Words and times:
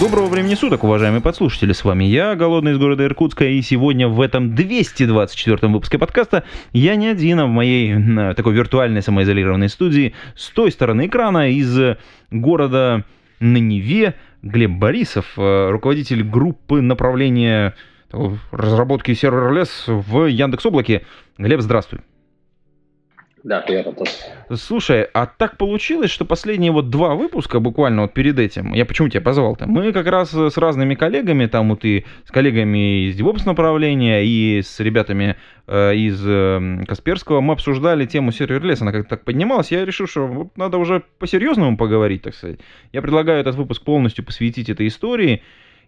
Доброго 0.00 0.26
времени 0.26 0.54
суток, 0.54 0.84
уважаемые 0.84 1.20
подслушатели, 1.20 1.72
с 1.72 1.82
вами 1.82 2.04
я, 2.04 2.36
Голодный 2.36 2.70
из 2.70 2.78
города 2.78 3.04
Иркутска, 3.04 3.46
и 3.46 3.60
сегодня 3.62 4.06
в 4.06 4.20
этом 4.20 4.54
224-м 4.54 5.72
выпуске 5.72 5.98
подкаста 5.98 6.44
я 6.72 6.94
не 6.94 7.08
один, 7.08 7.40
а 7.40 7.46
в 7.46 7.48
моей 7.48 8.34
такой 8.34 8.54
виртуальной 8.54 9.02
самоизолированной 9.02 9.68
студии 9.68 10.14
с 10.36 10.50
той 10.50 10.70
стороны 10.70 11.06
экрана 11.08 11.50
из 11.50 11.96
города 12.30 13.04
на 13.40 13.56
Неве 13.56 14.14
Глеб 14.42 14.70
Борисов, 14.70 15.32
э, 15.36 15.70
руководитель 15.70 16.22
группы 16.22 16.80
направления 16.80 17.74
э, 18.12 18.30
разработки 18.52 19.14
serverless 19.14 19.84
в 19.88 20.26
Яндекс.Облаке. 20.26 21.06
Глеб, 21.38 21.60
здравствуй. 21.60 22.02
Да, 23.44 23.60
привет, 23.60 23.86
Антон. 23.86 24.06
Слушай, 24.54 25.06
а 25.14 25.26
так 25.26 25.56
получилось, 25.56 26.10
что 26.10 26.24
последние 26.24 26.72
вот 26.72 26.90
два 26.90 27.14
выпуска, 27.14 27.60
буквально 27.60 28.02
вот 28.02 28.12
перед 28.12 28.38
этим, 28.38 28.72
я 28.72 28.84
почему 28.84 29.08
тебя 29.08 29.20
позвал-то? 29.20 29.66
Мы 29.66 29.92
как 29.92 30.06
раз 30.06 30.32
с 30.32 30.56
разными 30.56 30.94
коллегами, 30.96 31.46
там 31.46 31.68
вот 31.68 31.84
и 31.84 32.04
с 32.24 32.30
коллегами 32.32 33.06
из 33.08 33.18
DevOps 33.18 33.42
направления, 33.46 34.24
и 34.24 34.60
с 34.62 34.80
ребятами 34.80 35.36
э, 35.68 35.94
из 35.94 36.20
э, 36.26 36.84
Касперского, 36.86 37.40
мы 37.40 37.52
обсуждали 37.52 38.06
тему 38.06 38.32
serverless, 38.32 38.82
она 38.82 38.90
как-то 38.90 39.10
так 39.10 39.24
поднималась, 39.24 39.70
я 39.70 39.84
решил, 39.84 40.08
что 40.08 40.26
вот 40.26 40.56
надо 40.56 40.78
уже 40.78 41.04
по-серьезному 41.18 41.76
поговорить, 41.76 42.22
так 42.22 42.34
сказать. 42.34 42.58
Я 42.92 43.02
предлагаю 43.02 43.40
этот 43.40 43.54
выпуск 43.54 43.84
полностью 43.84 44.24
посвятить 44.24 44.68
этой 44.68 44.88
истории, 44.88 45.42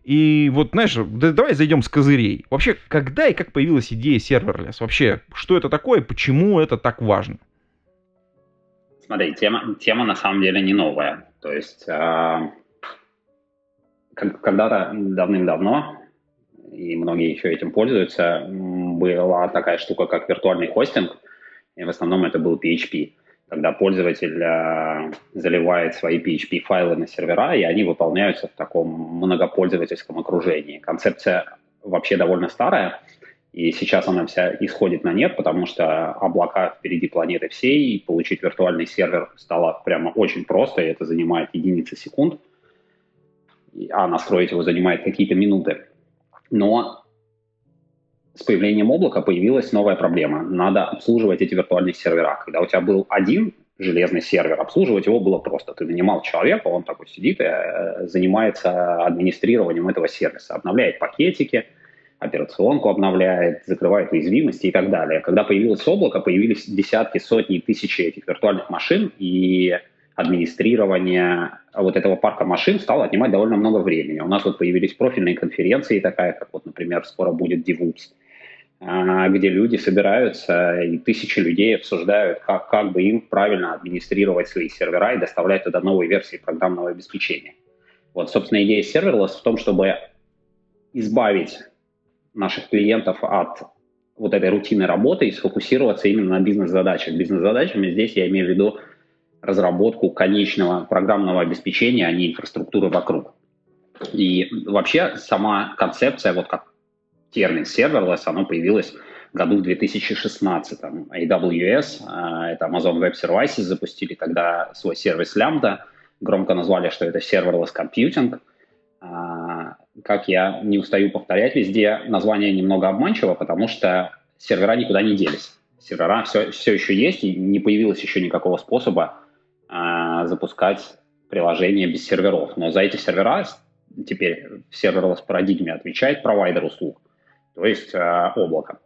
и 0.04 0.50
вот, 0.52 0.70
знаешь, 0.72 0.94
да, 0.96 1.32
давай 1.32 1.54
зайдем 1.54 1.82
с 1.82 1.88
козырей. 1.88 2.44
Вообще, 2.50 2.76
когда 2.88 3.26
и 3.26 3.34
как 3.34 3.52
появилась 3.52 3.92
идея 3.92 4.18
serverless? 4.18 4.80
Вообще, 4.80 5.20
что 5.34 5.56
это 5.56 5.68
такое, 5.68 6.00
почему 6.00 6.60
это 6.60 6.76
так 6.76 7.02
важно? 7.02 7.38
Смотри, 9.04 9.34
тема, 9.34 9.74
тема 9.78 10.04
на 10.04 10.14
самом 10.14 10.40
деле 10.40 10.62
не 10.62 10.72
новая. 10.72 11.28
То 11.40 11.52
есть, 11.52 11.84
э, 11.88 12.50
когда-то 14.14 14.92
давным-давно, 14.94 15.96
и 16.72 16.96
многие 16.96 17.32
еще 17.32 17.52
этим 17.52 17.72
пользуются, 17.72 18.46
была 18.48 19.48
такая 19.48 19.78
штука, 19.78 20.06
как 20.06 20.28
виртуальный 20.28 20.68
хостинг, 20.68 21.16
и 21.76 21.84
в 21.84 21.88
основном 21.88 22.24
это 22.24 22.38
был 22.38 22.58
PHP. 22.58 23.12
Когда 23.50 23.72
пользователь 23.72 24.40
э, 24.40 25.12
заливает 25.34 25.96
свои 25.96 26.18
PHP-файлы 26.18 26.94
на 26.94 27.08
сервера, 27.08 27.56
и 27.56 27.64
они 27.64 27.82
выполняются 27.82 28.46
в 28.46 28.52
таком 28.52 28.88
многопользовательском 28.88 30.18
окружении. 30.18 30.78
Концепция 30.78 31.56
вообще 31.82 32.16
довольно 32.16 32.48
старая, 32.48 33.00
и 33.52 33.72
сейчас 33.72 34.06
она 34.06 34.26
вся 34.26 34.56
исходит 34.60 35.02
на 35.02 35.12
нет, 35.12 35.36
потому 35.36 35.66
что 35.66 36.12
облака 36.12 36.76
впереди 36.78 37.08
планеты 37.08 37.48
всей, 37.48 37.94
и 37.94 37.98
получить 37.98 38.40
виртуальный 38.40 38.86
сервер 38.86 39.32
стало 39.36 39.82
прямо 39.84 40.10
очень 40.10 40.44
просто, 40.44 40.82
и 40.82 40.86
это 40.86 41.04
занимает 41.04 41.50
единицы 41.52 41.96
секунд, 41.96 42.40
а 43.90 44.06
настроить 44.06 44.52
его 44.52 44.62
занимает 44.62 45.02
какие-то 45.02 45.34
минуты. 45.34 45.86
Но 46.52 46.99
с 48.40 48.42
появлением 48.42 48.90
облака 48.90 49.20
появилась 49.20 49.70
новая 49.72 49.96
проблема. 49.96 50.42
Надо 50.42 50.84
обслуживать 50.84 51.42
эти 51.42 51.54
виртуальные 51.54 51.92
сервера. 51.92 52.38
Когда 52.42 52.60
у 52.60 52.66
тебя 52.66 52.80
был 52.80 53.06
один 53.10 53.52
железный 53.78 54.22
сервер, 54.22 54.58
обслуживать 54.58 55.04
его 55.06 55.20
было 55.20 55.38
просто. 55.38 55.74
Ты 55.74 55.84
нанимал 55.84 56.22
человека, 56.22 56.68
он 56.68 56.82
такой 56.82 57.06
сидит 57.06 57.40
и 57.40 57.44
э, 57.44 58.06
занимается 58.06 59.04
администрированием 59.04 59.88
этого 59.88 60.08
сервиса, 60.08 60.54
обновляет 60.54 60.98
пакетики, 60.98 61.66
операционку 62.18 62.88
обновляет, 62.88 63.62
закрывает 63.66 64.10
уязвимости 64.10 64.68
и 64.68 64.70
так 64.70 64.90
далее. 64.90 65.20
Когда 65.20 65.44
появилось 65.44 65.86
облако, 65.86 66.20
появились 66.20 66.66
десятки, 66.66 67.18
сотни, 67.18 67.58
тысячи 67.58 68.00
этих 68.00 68.26
виртуальных 68.26 68.70
машин, 68.70 69.12
и 69.18 69.78
администрирование 70.14 71.50
вот 71.74 71.96
этого 71.96 72.16
парка 72.16 72.44
машин 72.44 72.80
стало 72.80 73.04
отнимать 73.04 73.32
довольно 73.32 73.56
много 73.56 73.78
времени. 73.78 74.20
У 74.20 74.28
нас 74.28 74.44
вот 74.44 74.58
появились 74.58 74.94
профильные 74.94 75.34
конференции, 75.34 76.00
такая 76.00 76.32
как 76.32 76.48
вот, 76.52 76.64
например, 76.66 77.04
скоро 77.04 77.32
будет 77.32 77.68
DevOps, 77.68 78.12
где 78.80 79.48
люди 79.50 79.76
собираются 79.76 80.80
и 80.80 80.96
тысячи 80.96 81.38
людей 81.38 81.76
обсуждают, 81.76 82.40
как, 82.40 82.70
как 82.70 82.92
бы 82.92 83.02
им 83.02 83.20
правильно 83.20 83.74
администрировать 83.74 84.48
свои 84.48 84.70
сервера 84.70 85.14
и 85.14 85.18
доставлять 85.18 85.64
туда 85.64 85.80
новые 85.80 86.08
версии 86.08 86.38
программного 86.38 86.90
обеспечения. 86.90 87.54
Вот, 88.14 88.30
собственно, 88.30 88.64
идея 88.64 88.82
серверлess 88.82 89.38
в 89.38 89.42
том, 89.42 89.58
чтобы 89.58 89.96
избавить 90.94 91.58
наших 92.32 92.70
клиентов 92.70 93.22
от 93.22 93.60
вот 94.16 94.34
этой 94.34 94.48
рутинной 94.48 94.86
работы 94.86 95.28
и 95.28 95.32
сфокусироваться 95.32 96.08
именно 96.08 96.38
на 96.38 96.40
бизнес-задачах. 96.40 97.14
Бизнес-задачами 97.14 97.90
здесь 97.90 98.14
я 98.14 98.28
имею 98.28 98.46
в 98.46 98.50
виду 98.50 98.78
разработку 99.42 100.10
конечного 100.10 100.84
программного 100.84 101.42
обеспечения, 101.42 102.06
а 102.06 102.12
не 102.12 102.30
инфраструктуры 102.30 102.88
вокруг. 102.88 103.34
И 104.12 104.48
вообще 104.66 105.16
сама 105.16 105.74
концепция, 105.76 106.32
вот 106.32 106.48
как 106.48 106.69
термин 107.30 107.62
serverless, 107.62 108.22
оно 108.26 108.44
появилось 108.44 108.94
году 109.32 109.58
в 109.58 109.62
2016. 109.62 110.80
AWS, 110.80 112.02
э, 112.06 112.52
это 112.52 112.66
Amazon 112.66 112.98
Web 112.98 113.12
Services, 113.12 113.62
запустили 113.62 114.14
тогда 114.14 114.72
свой 114.74 114.96
сервис 114.96 115.36
Lambda, 115.36 115.78
громко 116.20 116.54
назвали, 116.54 116.90
что 116.90 117.04
это 117.04 117.18
serverless 117.18 117.70
computing. 117.74 118.38
А, 119.00 119.76
Как 120.04 120.28
я 120.28 120.60
не 120.62 120.78
устаю 120.78 121.10
повторять 121.10 121.54
везде, 121.54 122.00
название 122.06 122.52
немного 122.52 122.88
обманчиво, 122.88 123.34
потому 123.34 123.68
что 123.68 124.12
сервера 124.38 124.76
никуда 124.76 125.02
не 125.02 125.16
делись. 125.16 125.56
Сервера 125.78 126.24
все, 126.24 126.50
все 126.50 126.74
еще 126.74 126.94
есть, 126.94 127.24
и 127.24 127.34
не 127.34 127.60
появилось 127.60 128.02
еще 128.02 128.20
никакого 128.20 128.58
способа 128.58 129.20
а, 129.68 130.26
запускать 130.26 130.98
приложение 131.28 131.86
без 131.86 132.04
серверов. 132.06 132.56
Но 132.56 132.70
за 132.70 132.80
эти 132.80 132.96
сервера 132.96 133.46
теперь 134.06 134.48
в 134.68 134.74
серверлess 134.74 135.24
парадигме 135.26 135.72
отвечает 135.72 136.22
провайдер 136.22 136.64
услуг, 136.64 137.00
то 137.54 137.64
есть 137.64 137.94
а, 137.94 138.32
облако. 138.36 138.78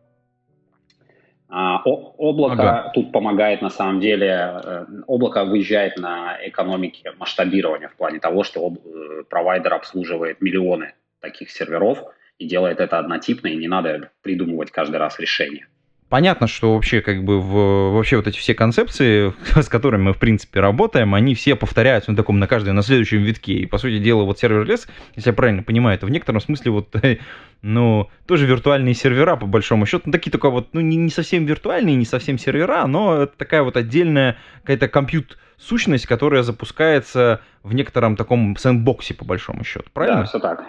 А, 1.49 1.83
о- 1.85 2.15
облако 2.19 2.81
Ага. 2.81 2.91
тут 2.95 3.13
помогает 3.13 3.63
на 3.63 3.71
самом 3.71 4.01
деле, 4.01 4.61
э, 4.65 4.87
облако 5.07 5.45
выезжает 5.45 5.97
на 5.99 6.37
экономике 6.49 7.13
масштабирования 7.19 7.89
в 7.89 7.97
плане 7.97 8.19
того, 8.19 8.43
что 8.43 8.67
об- 8.67 8.79
э, 8.85 9.25
провайдер 9.29 9.75
обслуживает 9.75 10.41
миллионы 10.41 10.95
таких 11.21 11.51
серверов 11.51 12.03
и 12.39 12.47
делает 12.47 12.81
это 12.81 12.99
однотипно, 12.99 13.49
и 13.49 13.57
не 13.57 13.69
надо 13.69 14.11
придумывать 14.23 14.71
каждый 14.73 14.97
раз 14.97 15.21
решение. 15.21 15.69
Понятно, 16.15 16.47
что 16.47 16.75
вообще 16.75 17.01
как 17.01 17.25
бы 17.25 17.41
в, 17.41 17.93
вообще 17.93 18.17
вот 18.17 18.29
эти 18.29 18.39
все 18.39 18.55
концепции, 18.55 19.35
с 19.61 19.69
которыми 19.69 20.03
мы 20.03 20.13
в 20.13 20.19
принципе 20.19 20.61
работаем, 20.61 21.13
они 21.13 21.35
все 21.35 21.57
повторяются 21.57 22.13
на 22.13 22.17
таком 22.17 22.39
на 22.39 22.47
каждом 22.47 22.77
на 22.77 22.83
следующем 22.83 23.25
витке. 23.25 23.55
И 23.55 23.67
по 23.67 23.79
сути 23.79 23.99
дела 23.99 24.23
вот 24.23 24.39
сервер 24.39 24.65
лес, 24.65 24.87
если 25.17 25.31
я 25.31 25.35
правильно 25.35 25.65
понимаю, 25.65 25.97
это 25.97 26.07
в 26.07 26.11
некотором 26.11 26.41
смысле 26.41 26.71
вот 26.71 26.95
ну 27.63 28.09
тоже 28.27 28.47
виртуальные 28.47 28.95
сервера 28.95 29.35
по 29.35 29.47
большому 29.47 29.87
счету, 29.87 30.03
ну 30.07 30.13
такие 30.13 30.31
только 30.31 30.51
вот 30.51 30.69
ну 30.73 30.81
не, 30.81 30.97
не 30.97 31.11
совсем 31.11 31.47
виртуальные, 31.47 31.97
не 31.97 32.05
совсем 32.05 32.39
сервера, 32.39 32.87
но 32.87 33.23
это 33.23 33.37
такая 33.37 33.65
вот 33.65 33.77
отдельная 33.77 34.37
какая-то 34.61 34.87
компьют 34.87 35.37
сущность, 35.59 36.07
которая 36.07 36.45
запускается 36.45 37.41
в 37.65 37.75
некотором 37.75 38.15
таком 38.15 38.57
сэндбоксе 38.57 39.15
по 39.15 39.25
большому 39.25 39.65
счету, 39.65 39.91
правильно? 39.93 40.21
Да, 40.21 40.27
все 40.27 40.39
так. 40.39 40.63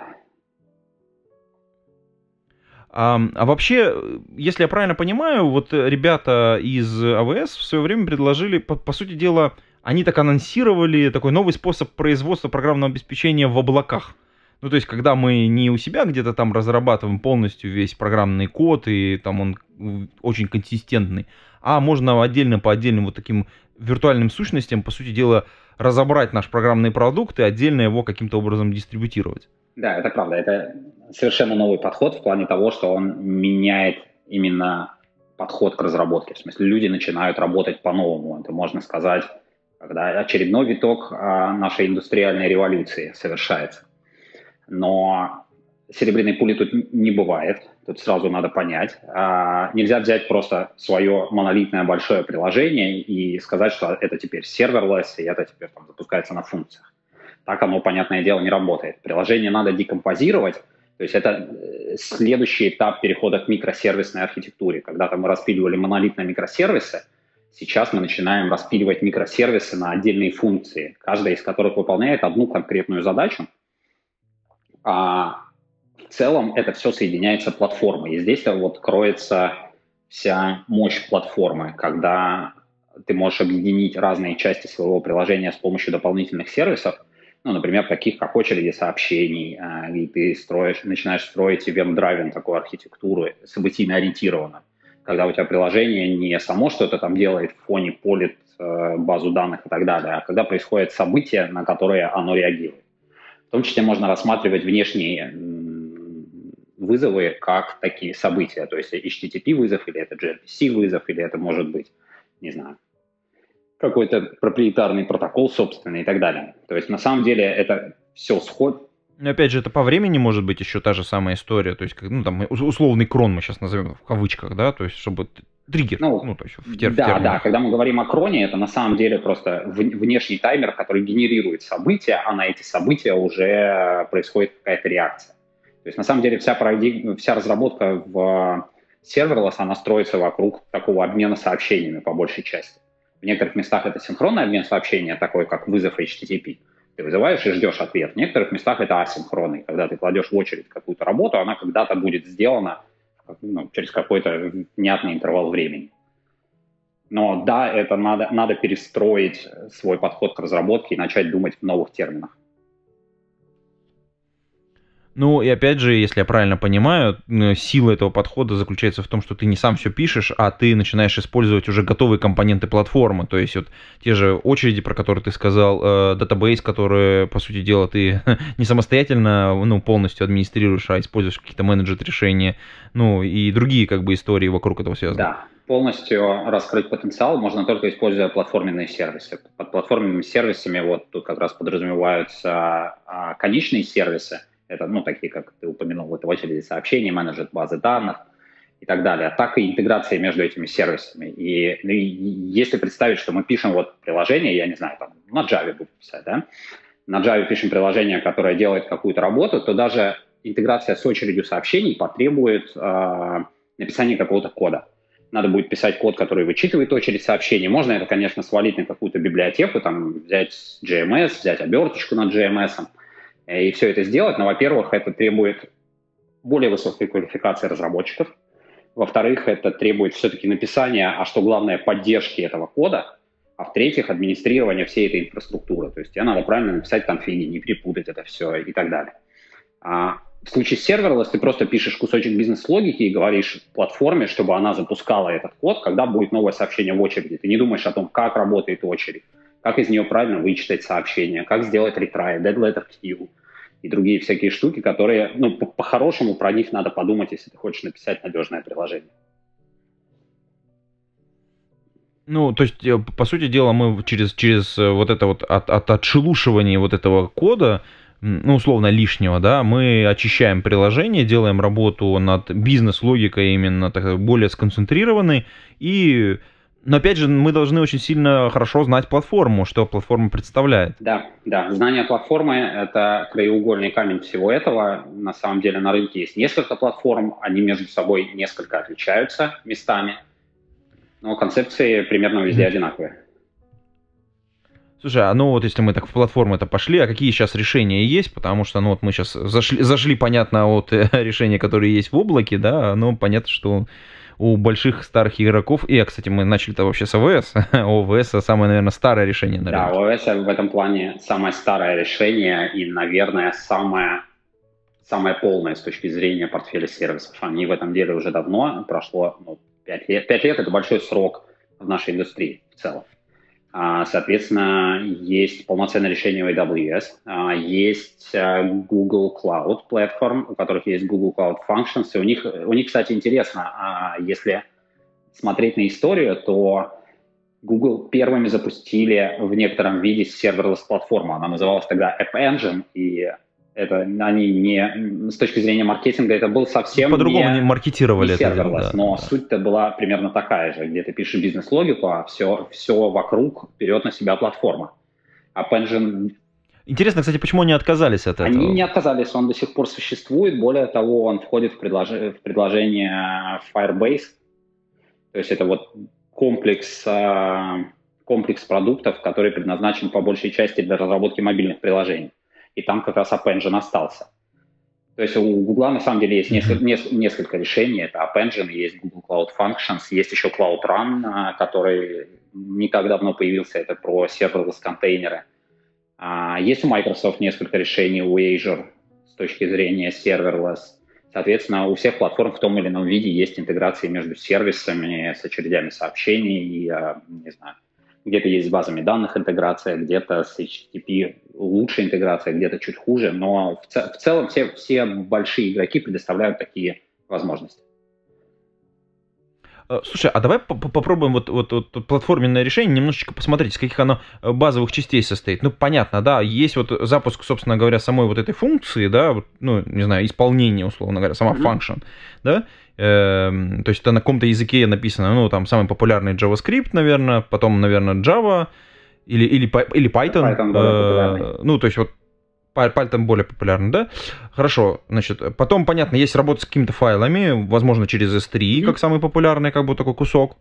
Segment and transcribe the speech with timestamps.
[2.97, 3.94] А, а вообще,
[4.38, 9.15] если я правильно понимаю, вот ребята из АВС в свое время предложили, по, по сути
[9.15, 9.51] дела,
[9.83, 14.15] они так анонсировали такой новый способ производства программного обеспечения в облаках.
[14.62, 18.88] Ну, то есть, когда мы не у себя где-то там разрабатываем полностью весь программный код,
[18.88, 21.27] и там он очень консистентный,
[21.62, 23.45] а можно отдельно по отдельным вот таким
[23.77, 25.44] виртуальным сущностям, по сути дела,
[25.77, 29.50] разобрать наш программный продукт и отдельно его каким-то образом дистрибутировать.
[29.75, 30.36] Да, это правда.
[30.36, 30.75] Это
[31.12, 34.95] совершенно новый подход в плане того, что он меняет именно
[35.38, 36.33] подход к разработке.
[36.33, 38.39] В смысле, люди начинают работать по-новому.
[38.39, 39.24] Это можно сказать,
[39.80, 43.83] когда очередной виток а, нашей индустриальной революции совершается.
[44.68, 45.45] Но
[45.92, 48.97] серебряной пули тут не бывает, тут сразу надо понять.
[49.07, 55.23] А, нельзя взять просто свое монолитное большое приложение и сказать, что это теперь серверлесс, и
[55.23, 56.93] это теперь там, запускается на функциях.
[57.45, 59.01] Так оно, понятное дело, не работает.
[59.01, 60.55] Приложение надо декомпозировать,
[60.97, 64.81] то есть это э, следующий этап перехода к микросервисной архитектуре.
[64.81, 67.03] Когда-то мы распиливали монолитные микросервисы,
[67.51, 73.45] сейчас мы начинаем распиливать микросервисы на отдельные функции, каждая из которых выполняет одну конкретную задачу.
[74.83, 75.44] А
[76.15, 78.15] целом это все соединяется платформой.
[78.15, 79.53] И здесь вот кроется
[80.07, 82.53] вся мощь платформы, когда
[83.06, 87.03] ты можешь объединить разные части своего приложения с помощью дополнительных сервисов,
[87.44, 93.27] ну, например, таких как очереди сообщений, а, и ты строишь, начинаешь строить event-драйвен такую архитектуру,
[93.44, 94.63] событийно ориентированную,
[95.03, 99.65] когда у тебя приложение не само что-то там делает в фоне, полит э, базу данных
[99.65, 102.83] и так далее, а когда происходит событие, на которое оно реагирует.
[103.50, 105.31] В том числе можно рассматривать внешние
[106.77, 111.69] вызовы как такие события, то есть HTTP вызов, или это gRPC вызов, или это может
[111.69, 111.92] быть,
[112.42, 112.77] не знаю,
[113.77, 116.56] какой-то проприетарный протокол собственный и так далее.
[116.68, 118.89] То есть на самом деле это все сход.
[119.18, 121.95] Но опять же, это по времени может быть еще та же самая история, то есть,
[122.01, 125.28] ну, там, условный крон мы сейчас назовем в кавычках, да, то есть, чтобы
[125.71, 128.44] триггер, ну, ну то есть, в тер- Да, в да, когда мы говорим о кроне,
[128.44, 134.07] это на самом деле просто внешний таймер, который генерирует события, а на эти события уже
[134.12, 135.34] происходит какая-то реакция.
[135.85, 137.19] То есть, на самом деле, вся, парадиг...
[137.19, 138.67] вся разработка в
[139.03, 142.79] серверлесс, она строится вокруг такого обмена сообщениями по большей части.
[143.21, 146.57] В некоторых местах это синхронный обмен сообщения, такой как вызов HTTP.
[146.95, 148.13] Ты вызываешь и ждешь ответ.
[148.13, 152.25] В некоторых местах это асинхронный, когда ты кладешь в очередь какую-то работу, она когда-то будет
[152.25, 152.81] сделана
[153.43, 155.91] ну, через какой-то внятный интервал времени.
[157.11, 161.91] Но да, это надо, надо перестроить свой подход к разработке и начать думать в новых
[161.91, 162.35] терминах.
[165.15, 167.17] Ну и опять же, если я правильно понимаю,
[167.56, 171.17] сила этого подхода заключается в том, что ты не сам все пишешь, а ты начинаешь
[171.17, 173.25] использовать уже готовые компоненты платформы.
[173.25, 173.67] То есть вот
[174.03, 178.21] те же очереди, про которые ты сказал, э, датабейс, которые, по сути дела, ты
[178.57, 182.57] не самостоятельно ну, полностью администрируешь, а используешь какие-то менеджер решения,
[182.94, 185.18] ну и другие как бы истории вокруг этого связаны.
[185.18, 189.39] Да, полностью раскрыть потенциал можно только используя платформенные сервисы.
[189.56, 195.53] Под платформенными сервисами вот тут как раз подразумеваются а, конечные сервисы– это, ну, такие, как
[195.59, 198.17] ты упомянул, это очереди сообщений, менеджер базы данных
[198.81, 201.27] и так далее, так и интеграция между этими сервисами.
[201.27, 205.45] И, ну, и если представить, что мы пишем вот приложение, я не знаю, там, на
[205.45, 206.44] Java будем писать, да,
[207.07, 212.71] на Java пишем приложение, которое делает какую-то работу, то даже интеграция с очередью сообщений потребует
[212.75, 213.44] э,
[213.77, 214.88] написания какого-то кода.
[215.31, 217.68] Надо будет писать код, который вычитывает очередь сообщений.
[217.68, 222.94] Можно это, конечно, свалить на какую-то библиотеку, там, взять GMS, взять оберточку над GMS, Э,
[223.47, 224.38] и все это сделать.
[224.38, 225.71] Но, во-первых, это требует
[226.44, 228.36] более высокой квалификации разработчиков.
[228.95, 233.18] Во-вторых, это требует все-таки написания, а что главное, поддержки этого кода.
[233.57, 235.92] А в-третьих, администрирования всей этой инфраструктуры.
[235.92, 239.13] То есть тебе надо правильно написать конфиги, не перепутать это все и так далее.
[239.81, 244.74] А в случае с serverless ты просто пишешь кусочек бизнес-логики и говоришь платформе, чтобы она
[244.74, 247.38] запускала этот код, когда будет новое сообщение в очереди.
[247.38, 249.24] Ты не думаешь о том, как работает очередь
[249.65, 253.29] как из нее правильно вычитать сообщение, как сделать ретрай, dead letter queue
[253.81, 258.23] и другие всякие штуки, которые, ну, по-хорошему про них надо подумать, если ты хочешь написать
[258.23, 259.09] надежное приложение.
[262.28, 265.71] Ну, то есть, э, по сути дела, мы через, через э, вот это вот от,
[265.71, 267.81] от отшелушивания вот этого кода,
[268.21, 275.47] ну, условно, лишнего, да, мы очищаем приложение, делаем работу над бизнес-логикой именно так, более сконцентрированной
[275.80, 276.37] и
[276.85, 280.95] но опять же, мы должны очень сильно хорошо знать платформу, что платформа представляет.
[280.99, 281.71] Да, да.
[281.71, 285.04] Знание платформы– это краеугольный камень всего этого.
[285.11, 290.18] На самом деле на рынке есть несколько платформ, они между собой несколько отличаются местами,
[291.21, 293.18] но концепции примерно везде одинаковые.
[295.01, 298.06] Слушай, а ну вот если мы так в платформу это пошли, а какие сейчас решения
[298.06, 298.31] есть?
[298.31, 302.59] Потому что, ну вот мы сейчас зашли, зашли понятно, от решения, которые есть в облаке,
[302.59, 303.87] да, но понятно, что
[304.37, 305.83] у больших старых игроков.
[305.85, 307.54] И, кстати, мы начали-то вообще с ОВС.
[307.71, 309.61] ОВС самое, наверное, старое решение.
[309.61, 309.94] Наверное.
[309.94, 314.21] Да, ОВС в этом плане самое старое решение и, наверное, самое
[315.06, 317.37] самое полное с точки зрения портфеля сервисов.
[317.42, 320.27] Они в этом деле уже давно, прошло ну, 5 лет.
[320.27, 321.45] 5 лет– это большой срок
[321.80, 323.04] в нашей индустрии в целом.
[323.77, 330.87] А, соответственно, есть полноценное решение у AWS, а, есть а, Google Cloud Platform, у которых
[330.87, 332.07] есть Google Cloud Functions.
[332.13, 334.63] И у них, у них, кстати, интересно, если
[335.33, 336.97] смотреть на историю, то
[337.63, 341.33] Google первыми запустили в некотором виде серверлess платформу.
[341.33, 343.29] Она называлась тогда App Engine, и
[343.75, 348.35] Это они не с точки зрения маркетинга это был совсем по-другому не, не маркетировали не
[348.35, 348.91] это дело, да.
[348.94, 354.05] но суть-то была примерно такая же, где ты пишешь бизнес-логику, а все все вокруг берет
[354.05, 354.94] на себя платформа.
[355.53, 356.31] А Pension
[356.87, 358.47] Интересно, кстати, почему они отказались от этого?
[358.47, 360.59] Они не отказались, он до сих пор существует.
[360.59, 362.11] Более того, он входит в, предлож...
[362.11, 364.21] в предложение Firebase.
[365.31, 365.89] То есть это вот
[366.29, 367.85] комплекс, а,
[368.23, 372.31] комплекс продуктов, который предназначен по большей части для разработки мобильных приложений.
[372.75, 374.27] И там как раз App Engine остался.
[375.15, 378.01] То есть у Google на самом деле есть несколько, несколько решений.
[378.01, 383.07] Это App Engine, есть Google Cloud Functions, есть еще Cloud Run, а, который не так
[383.07, 383.79] давно появился.
[383.79, 385.44] Это про серверлess контейнеры.
[386.17, 388.87] А, есть у Microsoft несколько решений, у Azure
[389.25, 390.79] с точки зрения serverless.
[391.31, 395.89] Соответственно, у всех платформ в том или ином виде есть интеграции между сервисами, с очередями
[395.89, 397.75] сообщений, и, а, не знаю,
[398.25, 403.81] где-то есть с базами данных интеграция, где-то с HTTP лучшая интеграция, где-то чуть хуже, но
[403.81, 407.85] в, в целом все, все большие игроки предоставляют такие возможности.
[409.88, 414.19] Э, слушай, а давай попробуем вот, вот, вот платформенное решение немножечко посмотреть, из каких оно
[414.42, 415.62] э, базовых частей состоит.
[415.64, 419.83] Ну, понятно, да, есть вот запуск, собственно говоря, самой вот этой функции, да, вот, ну,
[419.85, 422.04] не знаю, исполнение, условно говоря, сама function,
[422.44, 422.66] да,
[422.97, 427.80] эм, то есть это на каком-то языке написано, ну, там, самый популярный JavaScript, наверное, потом,
[427.80, 428.68] наверное, Java,
[429.25, 432.11] или, или, или Python, Python э, ну, то есть вот
[432.75, 434.09] Python более популярный, да?
[434.51, 438.85] Хорошо, значит, потом, понятно, есть работа с какими-то файлами, возможно, через S3, mm-hmm.
[438.85, 440.57] как самый популярный, как бы такой кусок.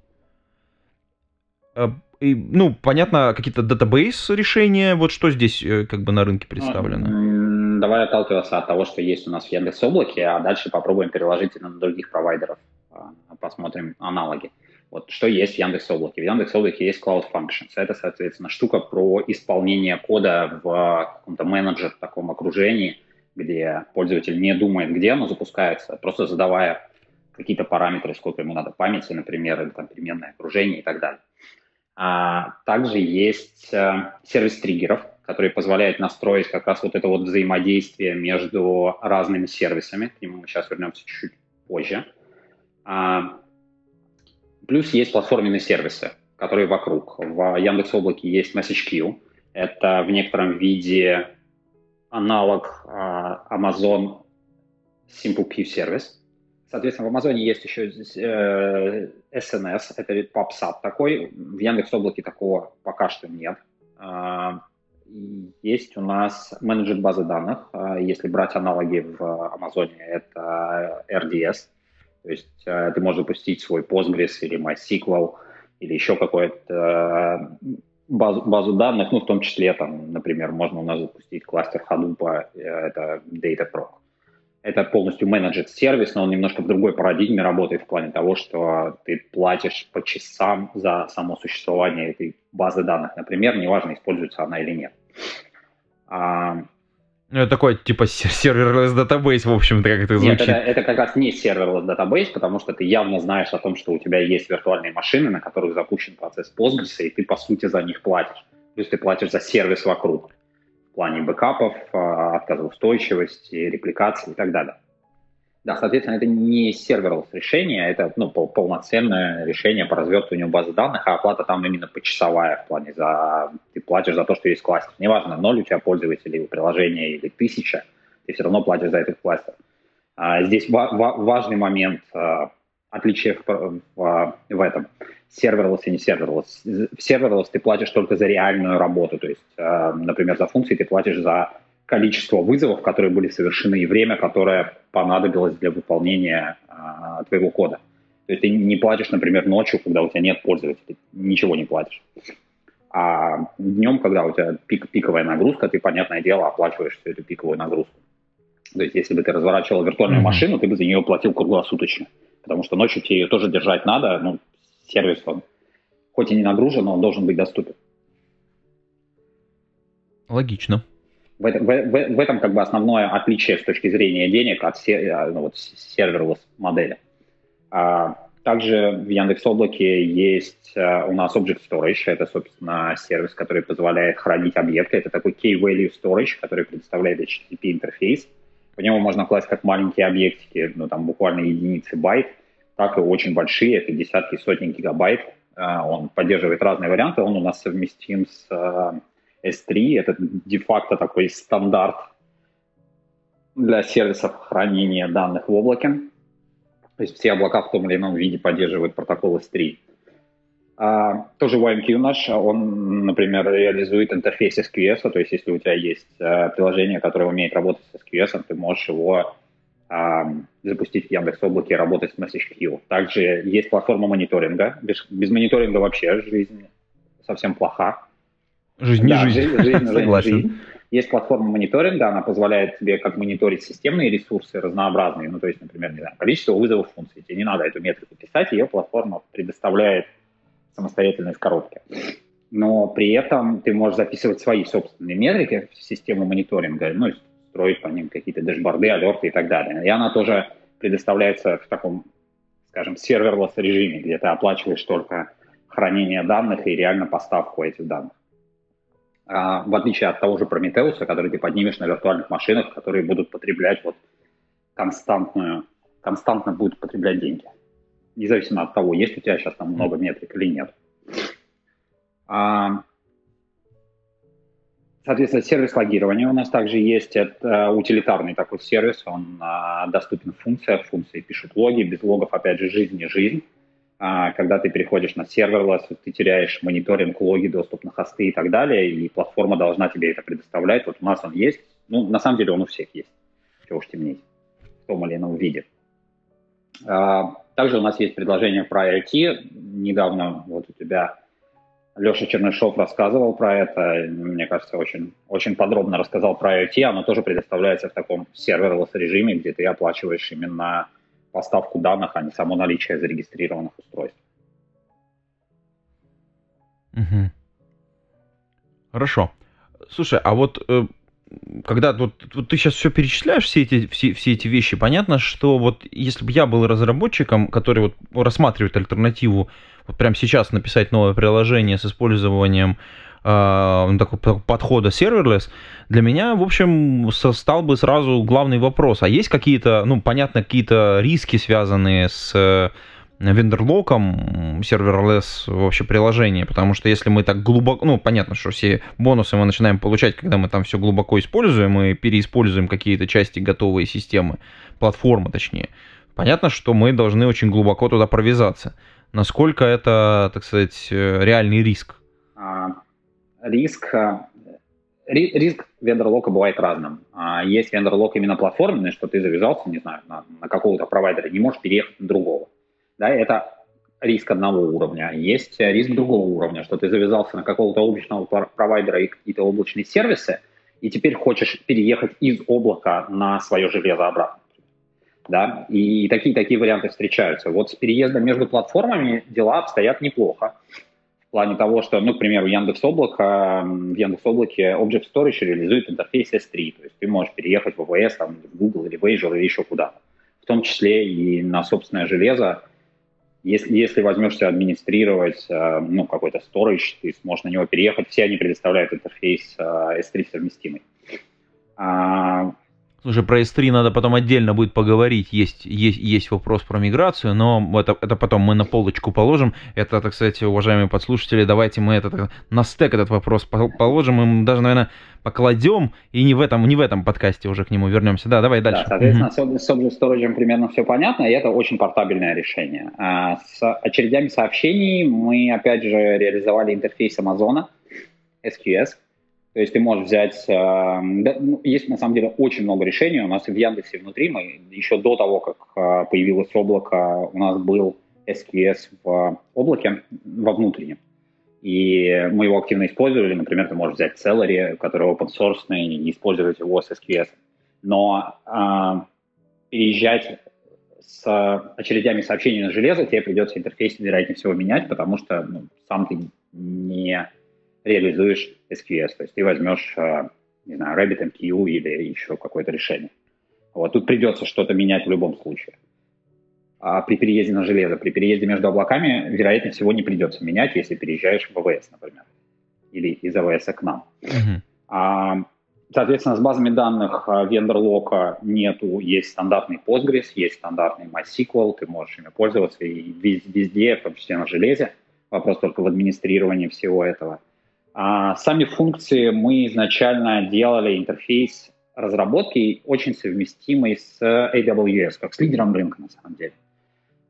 [1.74, 1.88] Э,
[2.20, 7.80] и, ну, понятно, какие-то датабейс решения, вот что здесь э, как бы на рынке представлено?
[7.80, 11.56] Давай отталкиваться от того, что есть у нас в Яндекс Облаке, а дальше попробуем переложить
[11.56, 12.58] это на других провайдеров,
[12.92, 14.50] а, посмотрим аналоги.
[14.94, 16.22] Вот что есть в Яндекс Облаке?
[16.22, 17.70] В Яндекс Облаке есть Cloud Functions.
[17.74, 23.00] Это, соответственно, штука про исполнение кода в каком-то менеджер таком окружении,
[23.34, 26.88] где пользователь не думает, где оно запускается, просто задавая
[27.32, 31.20] какие-то параметры, сколько ему надо памяти, например, или там переменное окружение и так далее.
[31.96, 38.14] А также есть э, сервис триггеров, который позволяет настроить как раз вот это вот взаимодействие
[38.14, 40.12] между разными сервисами.
[40.16, 41.32] К нему мы сейчас вернемся чуть-чуть
[41.66, 42.04] позже.
[42.84, 43.40] А,
[44.66, 47.18] Плюс есть платформенные сервисы, которые вокруг.
[47.18, 49.16] В Яндекс Облаке есть MessageQ.
[49.52, 51.28] Это в некотором виде
[52.10, 54.24] аналог uh, Amazon
[55.08, 56.20] SimpleQ сервис.
[56.74, 61.30] Соответственно, в Амазоне есть еще э, SNS, это PubSub такой.
[61.32, 63.58] В Яндекс Облаке такого пока что нет.
[64.00, 64.58] Э,
[65.62, 67.68] есть у нас менеджер базы данных.
[67.72, 71.68] Э, если брать аналоги в Амазоне, это RDS.
[72.24, 75.34] То есть э, ты можешь запустить свой Postgres или MySQL
[75.80, 77.66] или еще какую-то э,
[78.08, 82.46] базу, базу данных, ну, в том числе, там, например, можно у нас запустить кластер Hadoop,
[82.54, 83.88] э, это Dataproc.
[84.62, 88.98] Это полностью менеджер сервис, но он немножко в другой парадигме работает в плане того, что
[89.04, 94.74] ты платишь по часам за само существование этой базы данных, например, неважно, используется она или
[94.74, 94.92] нет.
[96.06, 96.64] А,
[97.48, 100.40] такой, типа, серверлess database, в общем-то, как это звучит.
[100.40, 103.76] Нет, это, это как раз не серверлess database, потому что ты явно знаешь о том,
[103.76, 107.66] что у тебя есть виртуальные машины, на которых запущен процесс Postgres, и ты, по сути,
[107.66, 108.44] за них платишь.
[108.74, 110.30] То есть ты платишь за сервис вокруг
[110.92, 114.76] в плане бэкапов, а, отказоустойчивости, репликации и так далее.
[115.64, 121.14] Да, соответственно, это не серверлess решение, это ну, полноценное решение по развертыванию базы данных, а
[121.14, 123.50] оплата там именно почасовая в плане за...
[123.72, 124.92] Ты платишь за то, что есть кластер.
[124.98, 127.84] Неважно, ноль у тебя пользователей у приложения или тысяча,
[128.26, 129.54] ты все равно платишь за этот кластер.
[130.16, 132.50] А, здесь ва- ва- важный момент а,
[132.90, 134.86] отличия в, в, в этом.
[135.30, 136.62] Серверлess и не серверлess.
[136.64, 140.84] В серверлess ты платишь только за реальную работу, то есть, а, например, за функции ты
[140.84, 141.52] платишь за
[141.86, 147.78] количество вызовов, которые были совершены, и время, которое понадобилось для выполнения а, твоего кода.
[148.26, 152.02] То есть ты не платишь, например, ночью, когда у тебя нет пользователей, ничего не платишь.
[152.90, 157.58] А днем, когда у тебя пик, пиковая нагрузка, ты, понятное дело, оплачиваешь всю эту пиковую
[157.58, 157.94] нагрузку.
[158.72, 162.06] То есть если бы ты разворачивал виртуальную машину, ты бы за нее платил круглосуточно.
[162.42, 164.18] Потому что ночью тебе ее тоже держать надо.
[164.20, 164.38] Ну,
[164.86, 165.42] сервис, он
[166.12, 167.74] хоть и не нагружен, но он должен быть доступен.
[170.28, 170.84] Логично.
[171.38, 175.30] В, в, в, в этом как бы основное отличие с точки зрения денег от э,
[175.32, 176.98] ну, вот, серверлess модели.
[177.70, 182.02] А, также в Яндекс Облаке есть а, у нас Object Storage.
[182.06, 184.98] Это, собственно, сервис, который позволяет хранить объекты.
[184.98, 188.28] Это такой Key Value Storage, который предоставляет HTTP интерфейс.
[188.76, 192.26] В него можно класть как маленькие объектики, ну там буквально единицы байт,
[192.76, 195.20] так и очень большие, это десятки, сотни гигабайт.
[195.56, 197.22] А, он поддерживает разные варианты.
[197.22, 198.46] Он у нас совместим с
[199.44, 201.96] S3, это де-факто такой стандарт
[203.54, 206.00] для сервисов хранения данных в облаке.
[206.96, 209.78] То есть все облака в том или ином виде поддерживают протокол S3.
[210.76, 216.20] А, тоже YMQ наш, он, например, реализует интерфейс SQS, то есть если у тебя есть
[216.20, 219.36] а, приложение, которое умеет работать с SQS, ты можешь его
[219.88, 220.24] а,
[220.64, 222.80] запустить в Яндекс Облаке и работать с MessageQ.
[222.88, 224.78] Также есть платформа мониторинга.
[224.82, 226.66] Без, без мониторинга вообще жизнь
[227.24, 228.06] совсем плоха.
[228.78, 229.48] Жизнь да, не жизнь.
[229.48, 230.30] жизнь, жизнь, Согласен.
[230.30, 230.58] жизнь.
[230.90, 235.92] Есть платформа мониторинга, она позволяет тебе как мониторить системные ресурсы разнообразные, ну, то есть, например,
[235.92, 237.22] не знаю, количество вызовов функций.
[237.22, 240.06] Тебе не надо эту метрику писать, ее платформа предоставляет
[240.76, 241.80] самостоятельно из коробки.
[242.50, 247.08] Но при этом ты можешь записывать свои собственные метрики в систему мониторинга, ну,
[247.48, 249.84] строить по ним какие-то дэшборды, алерты и так далее.
[249.84, 252.04] И она тоже предоставляется в таком,
[252.70, 255.32] скажем, серверлess режиме, где ты оплачиваешь только
[255.66, 258.12] хранение данных и реально поставку этих данных.
[259.26, 263.30] А, в отличие от того же Prometheus, который ты поднимешь на виртуальных машинах, которые будут
[263.30, 263.96] потреблять вот
[264.74, 265.64] константную,
[266.00, 267.44] константно будут потреблять деньги
[268.16, 270.74] независимо от того, есть у тебя сейчас там много метрик или нет.
[272.26, 272.82] А,
[275.04, 277.16] соответственно, сервис логирования у нас также есть.
[277.16, 282.58] Это утилитарный такой сервис, он а, доступен в функциях, функции пишут логи, без логов, опять
[282.58, 283.42] же, жизнь не жизнь.
[283.98, 288.50] А, когда ты переходишь на сервер, ты теряешь мониторинг, логи, доступ на хосты и так
[288.50, 290.86] далее, и платформа должна тебе это предоставлять.
[290.86, 293.08] Вот у нас он есть, ну, на самом деле он у всех есть,
[293.68, 294.20] чего уж темнеть,
[294.82, 295.64] в том или ином виде.
[296.86, 299.48] А, также у нас есть предложение про IoT.
[299.52, 301.16] Недавно вот у тебя
[301.96, 304.06] Леша Чернышов рассказывал про это.
[304.08, 306.82] Мне кажется, очень, очень подробно рассказал про IoT.
[306.82, 310.88] Оно тоже предоставляется в таком серверлess режиме, где ты оплачиваешь именно
[311.34, 314.18] поставку данных, а не само наличие зарегистрированных устройств.
[316.94, 317.30] Угу.
[318.92, 319.32] Хорошо.
[319.90, 320.86] Слушай, а вот э,
[321.64, 325.58] когда вот, вот ты сейчас все перечисляешь, все эти, все, все эти вещи, понятно, что
[325.58, 329.48] вот если бы я был разработчиком, который вот рассматривает альтернативу,
[329.86, 332.76] вот прямо сейчас написать новое приложение с использованием
[333.24, 335.48] э, такого подхода serverless,
[335.88, 339.02] для меня, в общем, стал бы сразу главный вопрос.
[339.02, 342.72] А есть какие-то, ну, понятно, какие-то риски, связанные с
[343.20, 349.36] вендерлоком серверлесс вообще приложение, потому что если мы так глубоко, ну, понятно, что все бонусы
[349.36, 354.38] мы начинаем получать, когда мы там все глубоко используем и переиспользуем какие-то части готовой системы,
[354.78, 355.68] платформы точнее.
[356.14, 358.74] Понятно, что мы должны очень глубоко туда провязаться.
[359.12, 361.94] Насколько это, так сказать, реальный риск?
[363.44, 364.28] Риск, а,
[365.06, 367.04] риск вендерлока бывает разным.
[367.12, 371.40] А, есть вендерлок именно платформенный, что ты завязался, не знаю, на, на какого-то провайдера, не
[371.40, 372.48] можешь переехать на другого
[372.98, 373.54] да, это
[374.00, 375.12] риск одного уровня.
[375.14, 380.40] Есть риск другого уровня, что ты завязался на какого-то облачного провайдера и какие-то облачные сервисы,
[380.80, 384.40] и теперь хочешь переехать из облака на свое железо обратно.
[385.26, 385.66] Да?
[385.70, 387.50] И такие-такие варианты встречаются.
[387.50, 390.54] Вот с переездом между платформами дела обстоят неплохо.
[391.34, 396.32] Плане того, что, ну, к примеру, Яндекс Облако, в Яндекс Облаке Object Storage реализует интерфейс
[396.32, 396.74] S3.
[396.76, 399.64] То есть ты можешь переехать в AWS, там, в Google или в Azure или еще
[399.64, 399.98] куда-то.
[400.42, 402.62] В том числе и на собственное железо,
[403.42, 408.10] если, если возьмешься администрировать э, ну, какой-то storage, ты сможешь на него переехать.
[408.10, 410.82] Все они предоставляют интерфейс э, S3 совместимый.
[413.04, 415.28] Слушай, про S3 надо потом отдельно будет поговорить.
[415.30, 419.52] Есть, есть, есть вопрос про миграцию, но это, это потом мы на полочку положим.
[419.74, 424.22] Это, так сказать, уважаемые подслушатели, давайте мы этот, на стек этот вопрос положим.
[424.22, 424.88] И мы даже, наверное,
[425.22, 428.30] покладем, и не в этом, не в этом подкасте уже к нему вернемся.
[428.30, 428.84] Да, давай дальше.
[428.84, 429.58] Да, соответственно, mm-hmm.
[429.58, 432.90] с Object Storage примерно все понятно, и это очень портабельное решение.
[432.96, 437.66] А с очередями сообщений мы, опять же, реализовали интерфейс Amazon,
[438.42, 438.96] SQS,
[439.54, 440.44] то есть ты можешь взять...
[440.48, 443.20] Э, ну, есть на самом деле очень много решений.
[443.20, 447.38] У нас и в Яндексе внутри, мы еще до того, как э, появилось облако, у
[447.38, 450.98] нас был SQS в облаке, во внутреннем.
[451.62, 453.32] И мы его активно использовали.
[453.34, 457.28] Например, ты можешь взять Celery, который open source, и использовать его с SQS.
[457.82, 459.00] Но э,
[459.70, 460.40] переезжать
[460.98, 466.06] с очередями сообщений на железо тебе придется интерфейс, вероятнее всего, менять, потому что ну, сам
[466.06, 466.18] ты
[466.52, 467.30] не
[467.84, 469.08] реализуешь SQS.
[469.16, 470.28] То есть ты возьмешь, э,
[470.66, 473.10] не знаю, RabbitMQ или еще какое-то решение.
[473.74, 475.76] Вот тут придется что-то менять в любом случае.
[476.80, 480.94] А при переезде на железо, при переезде между облаками, вероятнее всего, не придется менять, если
[480.94, 482.24] переезжаешь в АВС, например,
[482.92, 484.04] или из АВС к нам.
[484.22, 484.60] Uh-huh.
[484.88, 485.44] А,
[485.92, 492.28] соответственно, с базами данных вендор-лока нету, есть стандартный Postgres, есть стандартный MySQL, ты можешь ими
[492.28, 494.92] пользоваться и везде, в том числе на железе.
[495.30, 497.40] Вопрос только в администрировании всего этого.
[497.94, 505.72] А сами функции мы изначально делали интерфейс разработки очень совместимый с AWS, как с лидером
[505.72, 506.54] рынка на самом деле.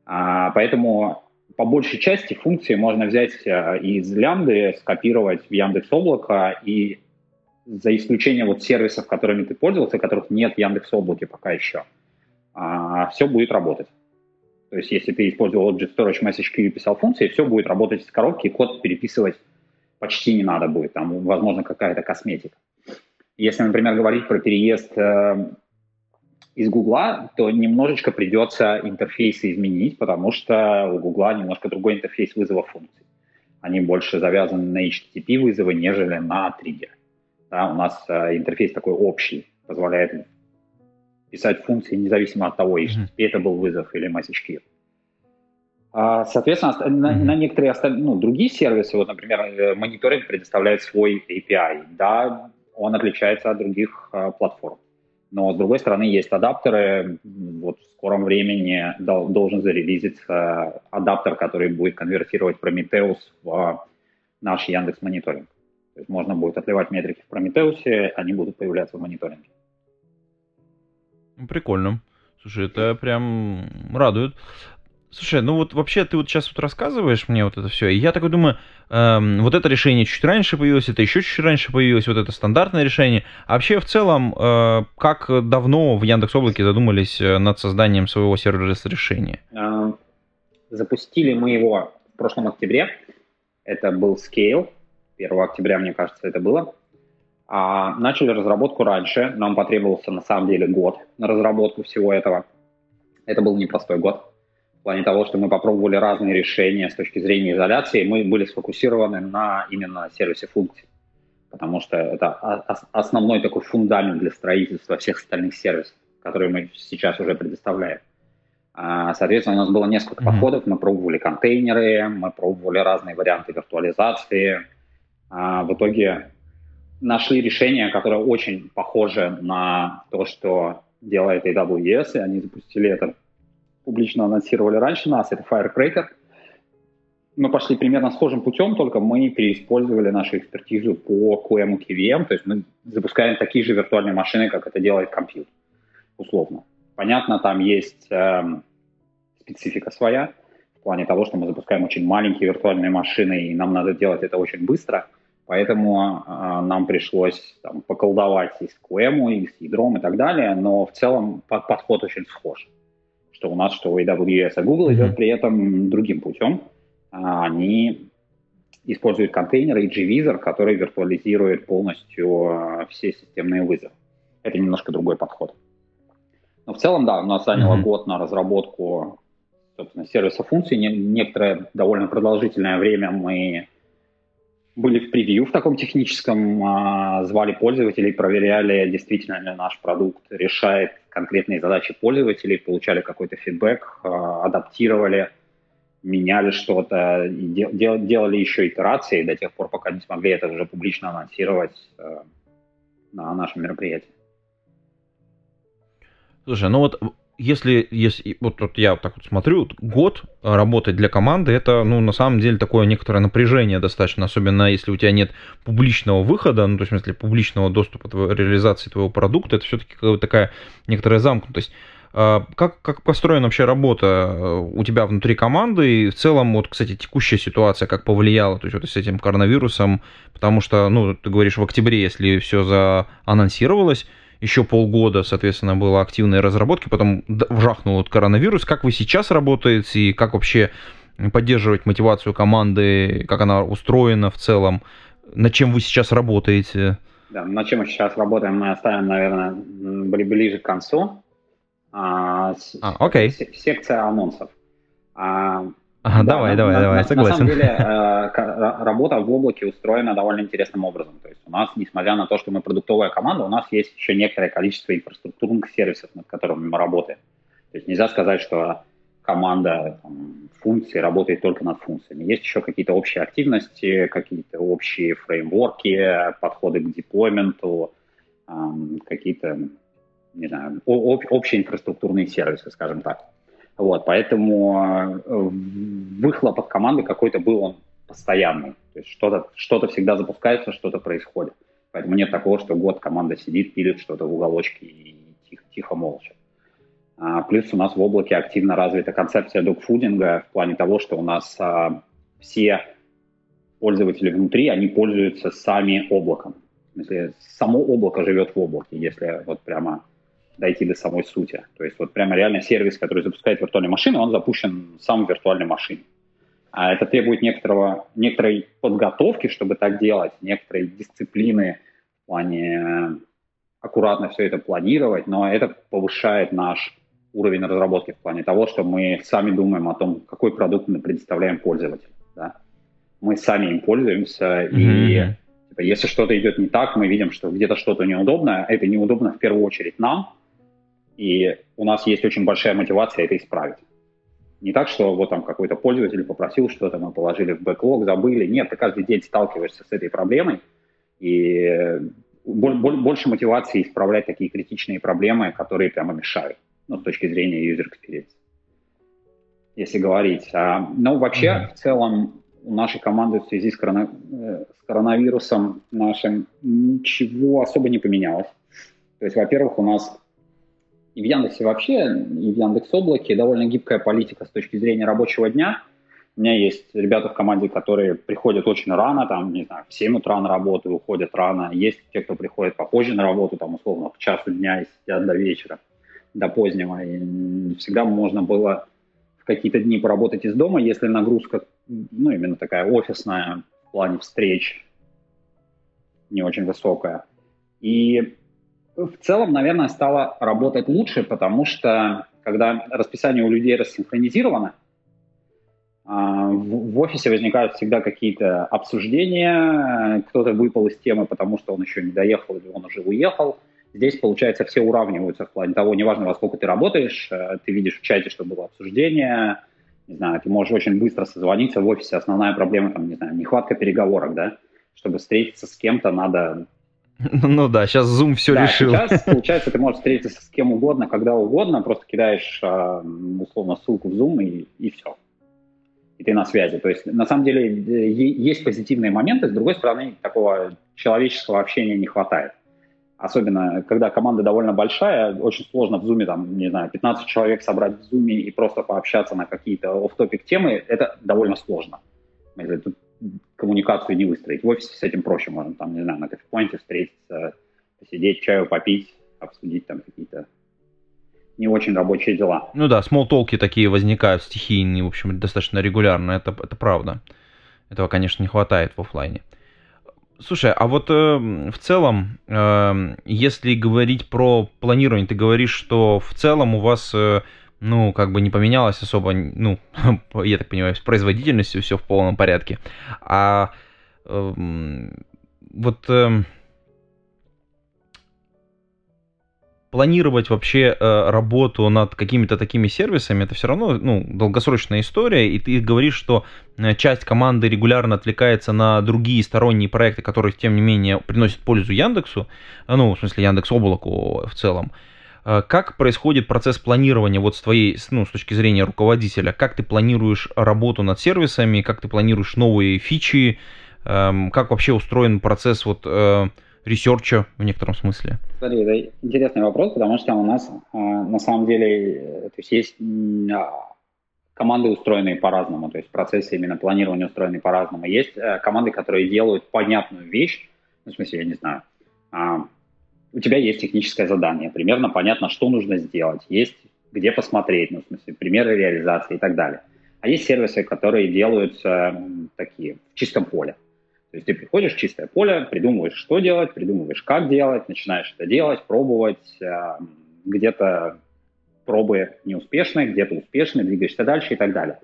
[0.07, 1.23] А, поэтому
[1.55, 6.99] по большей части функции можно взять э, из лямбды, скопировать в Яндекс Облако и
[7.67, 11.83] за исключением вот сервисов, которыми ты пользовался, которых нет в Яндекс Облаке пока еще,
[12.55, 13.87] а, все будет работать.
[14.71, 18.01] То есть если ты использовал Object Storage Message Queue и писал функции, все будет работать
[18.01, 19.35] из коробки, код переписывать
[19.99, 20.93] почти не надо будет.
[20.93, 22.57] Там, возможно, какая-то косметика.
[23.37, 25.51] Если, например, говорить про переезд э,
[26.55, 32.63] из Гугла, то немножечко придется интерфейсы изменить, потому что у Гугла немножко другой интерфейс вызова
[32.63, 33.05] функций.
[33.61, 36.93] Они больше завязаны на HTTP вызовы, нежели на триггеры.
[37.49, 40.27] Да, у нас э, интерфейс такой общий, позволяет
[41.29, 43.25] писать функции независимо от того, HTTP mm-hmm.
[43.25, 44.61] это был вызов или message queue.
[45.97, 51.23] А, соответственно, на, на некоторые остальные, ну, другие сервисы, вот, например, э, мониторинг предоставляет свой
[51.29, 51.85] API.
[51.91, 54.75] Да, он отличается от других а, платформ.
[55.31, 57.19] Но, с другой стороны, есть адаптеры.
[57.23, 63.85] Вот в скором времени дол- должен зарелизиться адаптер, который будет конвертировать Prometheus в
[64.41, 65.47] наш Яндекс Мониторинг.
[65.93, 69.47] То есть можно будет отливать метрики в Prometheus, они будут появляться в мониторинге.
[71.47, 72.01] Прикольно.
[72.41, 74.35] Слушай, это прям радует.
[75.17, 78.11] Слушай, ну вот вообще ты вот сейчас вот рассказываешь мне вот это все, и я
[78.11, 78.57] такой думаю,
[78.89, 82.83] эм, вот это решение чуть раньше появилось, это еще чуть раньше появилось, вот это стандартное
[82.83, 83.23] решение.
[83.47, 88.35] А вообще в целом, э, как давно в Яндекс Облаке задумались э, над созданием своего
[88.35, 89.39] сервиса решения?
[89.53, 89.93] Э,
[90.69, 92.89] запустили мы его в прошлом октябре.
[93.63, 94.67] Это был Scale.
[95.17, 96.75] 1 октября, мне кажется, это было.
[97.47, 99.31] А начали разработку раньше.
[99.37, 102.43] Нам потребовался на самом деле год на разработку всего этого.
[103.25, 104.34] Это был непростой год
[104.85, 109.65] плане того, что мы попробовали разные решения с точки зрения изоляции, мы были сфокусированы на
[109.71, 110.85] именно сервисе функций,
[111.49, 112.31] потому что это
[112.91, 117.97] основной такой фундамент для строительства всех остальных сервисов, которые мы сейчас уже предоставляем.
[118.75, 120.27] А, соответственно, у нас было несколько mm-hmm.
[120.27, 120.67] подходов.
[120.67, 124.67] Мы пробовали контейнеры, мы пробовали разные варианты виртуализации.
[125.31, 126.29] А, в итоге
[127.01, 133.15] нашли решение, которое очень похоже на то, что делает AWS, и они запустили это
[133.85, 136.07] публично анонсировали раньше нас, это Firecracker.
[137.37, 142.45] Мы пошли примерно схожим путем, только мы переиспользовали нашу экспертизу по QM KVM, то есть
[142.45, 145.51] мы запускаем такие же виртуальные машины, как это делает компьютер,
[146.17, 146.63] условно.
[146.95, 148.43] Понятно, там есть э,
[149.41, 150.33] специфика своя,
[150.79, 154.37] в плане того, что мы запускаем очень маленькие виртуальные машины, и нам надо делать это
[154.37, 155.07] очень быстро,
[155.45, 160.55] поэтому э, нам пришлось там, поколдовать и с QM, и с ядром и так далее,
[160.55, 162.69] но в целом под, подход очень схож
[163.45, 166.61] что у нас, что у AWS, а Google идет при этом другим путем.
[167.11, 168.09] А, они
[168.85, 173.93] используют контейнеры и GVisor, который виртуализирует полностью а, все системные вызовы.
[174.43, 175.55] Это немножко другой подход.
[176.65, 177.81] Но в целом, да, у нас заняло mm-hmm.
[177.81, 179.19] год на разработку
[179.77, 180.77] собственно, сервиса функций.
[180.77, 183.67] Некоторое довольно продолжительное время мы
[184.75, 191.61] были в превью в таком техническом, звали пользователей, проверяли, действительно ли наш продукт решает конкретные
[191.61, 195.29] задачи пользователей, получали какой-то фидбэк, а, адаптировали,
[196.03, 201.75] меняли что-то, делали еще итерации до тех пор, пока не смогли это уже публично анонсировать
[201.97, 202.17] э,
[203.13, 204.13] на нашем мероприятии.
[206.43, 207.01] Слушай, ну вот
[207.37, 211.99] если, если вот, вот я вот так вот смотрю, год работать для команды, это, ну,
[211.99, 215.31] на самом деле такое некоторое напряжение достаточно, особенно если у тебя нет
[215.63, 219.95] публичного выхода, ну, то есть, в смысле, публичного доступа к реализации твоего продукта, это все-таки
[220.19, 220.51] такая
[220.87, 221.71] некоторая замкнутость.
[222.17, 226.03] А как, как построена вообще работа э, у тебя внутри команды?
[226.03, 230.01] И в целом, вот, кстати, текущая ситуация как повлияла, то есть вот с этим коронавирусом,
[230.31, 234.07] потому что, ну, ты говоришь, в октябре, если все заанонсировалось,
[234.41, 238.65] еще полгода, соответственно, было активной разработки, потом вжахнул вот коронавирус.
[238.65, 240.71] Как вы сейчас работаете и как вообще
[241.31, 244.81] поддерживать мотивацию команды, как она устроена в целом,
[245.33, 246.97] над чем вы сейчас работаете?
[247.29, 251.23] Да, над чем мы сейчас работаем, мы оставим, наверное, ближе к концу.
[251.91, 253.31] А, а, окей.
[253.31, 254.49] Секция анонсов.
[255.15, 255.65] А,
[256.07, 257.31] Ага, да, давай, на, давай, на, давай, на, согласен.
[257.31, 261.15] На самом деле э, работа в облаке устроена довольно интересным образом.
[261.23, 264.13] То есть у нас, несмотря на то, что мы продуктовая команда, у нас есть еще
[264.13, 267.17] некоторое количество инфраструктурных сервисов, над которыми мы работаем.
[267.71, 268.83] То есть нельзя сказать, что
[269.23, 272.25] команда там, функций работает только над функциями.
[272.25, 277.95] Есть еще какие-то общие активности, какие-то общие фреймворки, подходы к деплойменту,
[278.47, 279.57] эм, какие-то,
[280.35, 283.25] не знаю, общие инфраструктурные сервисы, скажем так.
[283.77, 285.49] Вот, поэтому э,
[286.21, 287.75] выхлоп от команды какой-то был он
[288.07, 288.71] постоянный.
[288.93, 291.53] То есть что-то что всегда запускается, что-то происходит.
[291.91, 295.15] Поэтому нет такого, что год команда сидит, пилит что-то в уголочке и
[295.49, 296.33] тихо, тихо молча.
[297.17, 301.21] А, плюс у нас в облаке активно развита концепция докфудинга в плане того, что у
[301.21, 302.03] нас а,
[302.39, 302.81] все
[303.79, 306.55] пользователи внутри, они пользуются сами облаком.
[306.93, 310.03] Смысле, само облако живет в облаке, если вот прямо
[310.57, 311.63] дойти до самой сути.
[311.77, 315.65] То есть вот прямо реально сервис, который запускает виртуальную машину, он запущен сам в виртуальной
[315.65, 316.01] машине.
[316.71, 321.79] А это требует некоторого, некоторой подготовки, чтобы так делать, некоторой дисциплины
[322.23, 323.15] в плане э,
[323.79, 326.97] аккуратно все это планировать, но это повышает наш
[327.31, 331.59] уровень разработки в плане того, что мы сами думаем о том, какой продукт мы предоставляем
[331.59, 332.11] пользователю.
[332.35, 332.55] Да?
[333.21, 334.69] Мы сами им пользуемся, mm-hmm.
[334.71, 339.33] и типа, если что-то идет не так, мы видим, что где-то что-то неудобно, это неудобно
[339.33, 340.33] в первую очередь нам,
[341.17, 343.77] и у нас есть очень большая мотивация это исправить.
[344.61, 348.47] Не так, что вот там какой-то пользователь попросил что-то, мы положили в бэклог, забыли.
[348.47, 350.61] Нет, ты каждый день сталкиваешься с этой проблемой,
[351.19, 351.99] и
[352.45, 358.29] больше мотивации исправлять такие критичные проблемы, которые прямо мешают, ну, с точки зрения user experience.
[359.75, 360.49] Если говорить.
[360.53, 361.67] А, ну, вообще, mm-hmm.
[361.67, 367.89] в целом, у нашей команды в связи с, корона, э, с коронавирусом нашим ничего особо
[367.89, 368.47] не поменялось.
[369.19, 370.19] То есть, во-первых, у нас
[371.15, 375.49] и в Яндексе вообще, и в Яндекс Облаке довольно гибкая политика с точки зрения рабочего
[375.49, 375.81] дня.
[376.35, 380.17] У меня есть ребята в команде, которые приходят очень рано, там, не знаю, в 7
[380.17, 381.71] утра на работу, уходят рано.
[381.71, 385.33] Есть те, кто приходит попозже на работу, там, условно, в часу дня и сидят до
[385.33, 385.79] вечера,
[386.33, 387.01] до позднего.
[387.01, 388.89] И всегда можно было
[389.37, 394.85] в какие-то дни поработать из дома, если нагрузка, ну, именно такая офисная в плане встреч
[396.29, 397.23] не очень высокая.
[397.79, 398.35] И
[398.95, 404.73] в целом, наверное, стало работать лучше, потому что когда расписание у людей рассинхронизировано,
[406.05, 412.03] а, в офисе возникают всегда какие-то обсуждения, кто-то выпал из темы, потому что он еще
[412.03, 413.57] не доехал или он уже уехал.
[413.93, 417.99] Здесь, получается, все уравниваются в плане того, неважно, во сколько ты работаешь, э, ты видишь
[417.99, 419.57] в чате, что было обсуждение,
[420.07, 422.17] не знаю, ты можешь очень быстро созвониться в офисе.
[422.17, 424.57] Основная проблема, там, не знаю, нехватка переговорок, да,
[424.93, 426.67] чтобы встретиться с кем-то, надо
[427.19, 428.91] ну да, сейчас Zoom все да, решил.
[428.91, 433.01] Сейчас, получается, ты можешь встретиться с кем угодно, когда угодно, просто кидаешь, а,
[433.39, 435.15] условно, ссылку в Zoom и, и все.
[436.17, 436.77] И ты на связи.
[436.77, 442.07] То есть, на самом деле, есть позитивные моменты, с другой стороны, такого человеческого общения не
[442.07, 442.51] хватает.
[443.17, 447.93] Особенно, когда команда довольно большая, очень сложно в Zoom, там, не знаю, 15 человек собрать
[447.93, 451.99] в Zoom и просто пообщаться на какие-то оф-топик темы, это довольно сложно.
[452.55, 452.95] Тут
[453.55, 454.63] коммуникацию не выстроить.
[454.63, 457.53] В офисе с этим проще можно, там, не знаю, на кофе-поинте встретиться,
[457.99, 460.47] посидеть, чаю попить, обсудить там какие-то
[461.57, 462.69] не очень рабочие дела.
[462.73, 467.21] Ну да, смолтолки такие возникают стихийные, в общем, достаточно регулярно, это, это правда.
[467.89, 469.41] Этого, конечно, не хватает в офлайне.
[470.39, 471.13] Слушай, а вот э,
[471.71, 477.41] в целом, э, если говорить про планирование, ты говоришь, что в целом у вас э,
[477.85, 479.79] ну, как бы не поменялось особо, ну,
[480.43, 482.79] я так понимаю, с производительностью все в полном порядке.
[483.21, 483.71] А
[484.25, 484.53] э,
[485.71, 486.43] вот э,
[489.91, 495.59] планировать вообще э, работу над какими-то такими сервисами, это все равно, ну, долгосрочная история, и
[495.59, 496.43] ты говоришь, что
[496.77, 501.93] э, часть команды регулярно отвлекается на другие сторонние проекты, которые, тем не менее, приносят пользу
[501.93, 502.47] Яндексу,
[502.87, 504.91] ну, в смысле, Яндекс Облаку в целом.
[504.91, 505.14] Э,
[505.45, 509.53] как происходит процесс планирования вот с твоей, ну, с точки зрения руководителя?
[509.53, 511.81] Как ты планируешь работу над сервисами?
[511.81, 513.59] Как ты планируешь новые фичи?
[514.05, 516.45] Эм, как вообще устроен процесс вот э,
[516.85, 518.37] research а в некотором смысле?
[518.59, 522.95] Смотри, это интересный вопрос, потому что у нас э, на самом деле то есть, есть
[523.51, 523.93] а,
[524.53, 528.05] команды устроенные по-разному, то есть процессы именно планирования устроены по-разному.
[528.05, 530.69] Есть команды, которые делают понятную вещь,
[531.05, 531.81] ну, в смысле, я не знаю,
[532.31, 532.65] а,
[533.35, 536.75] у тебя есть техническое задание, примерно понятно, что нужно сделать, есть
[537.11, 539.81] где посмотреть, ну, в смысле, примеры реализации и так далее.
[540.21, 542.21] А есть сервисы, которые делаются
[542.55, 543.75] такие, в чистом поле.
[544.31, 548.47] То есть ты приходишь в чистое поле, придумываешь, что делать, придумываешь, как делать, начинаешь это
[548.47, 549.97] делать, пробовать, э,
[550.43, 551.19] где-то
[551.85, 554.99] пробы неуспешные, где-то успешные, двигаешься дальше и так далее.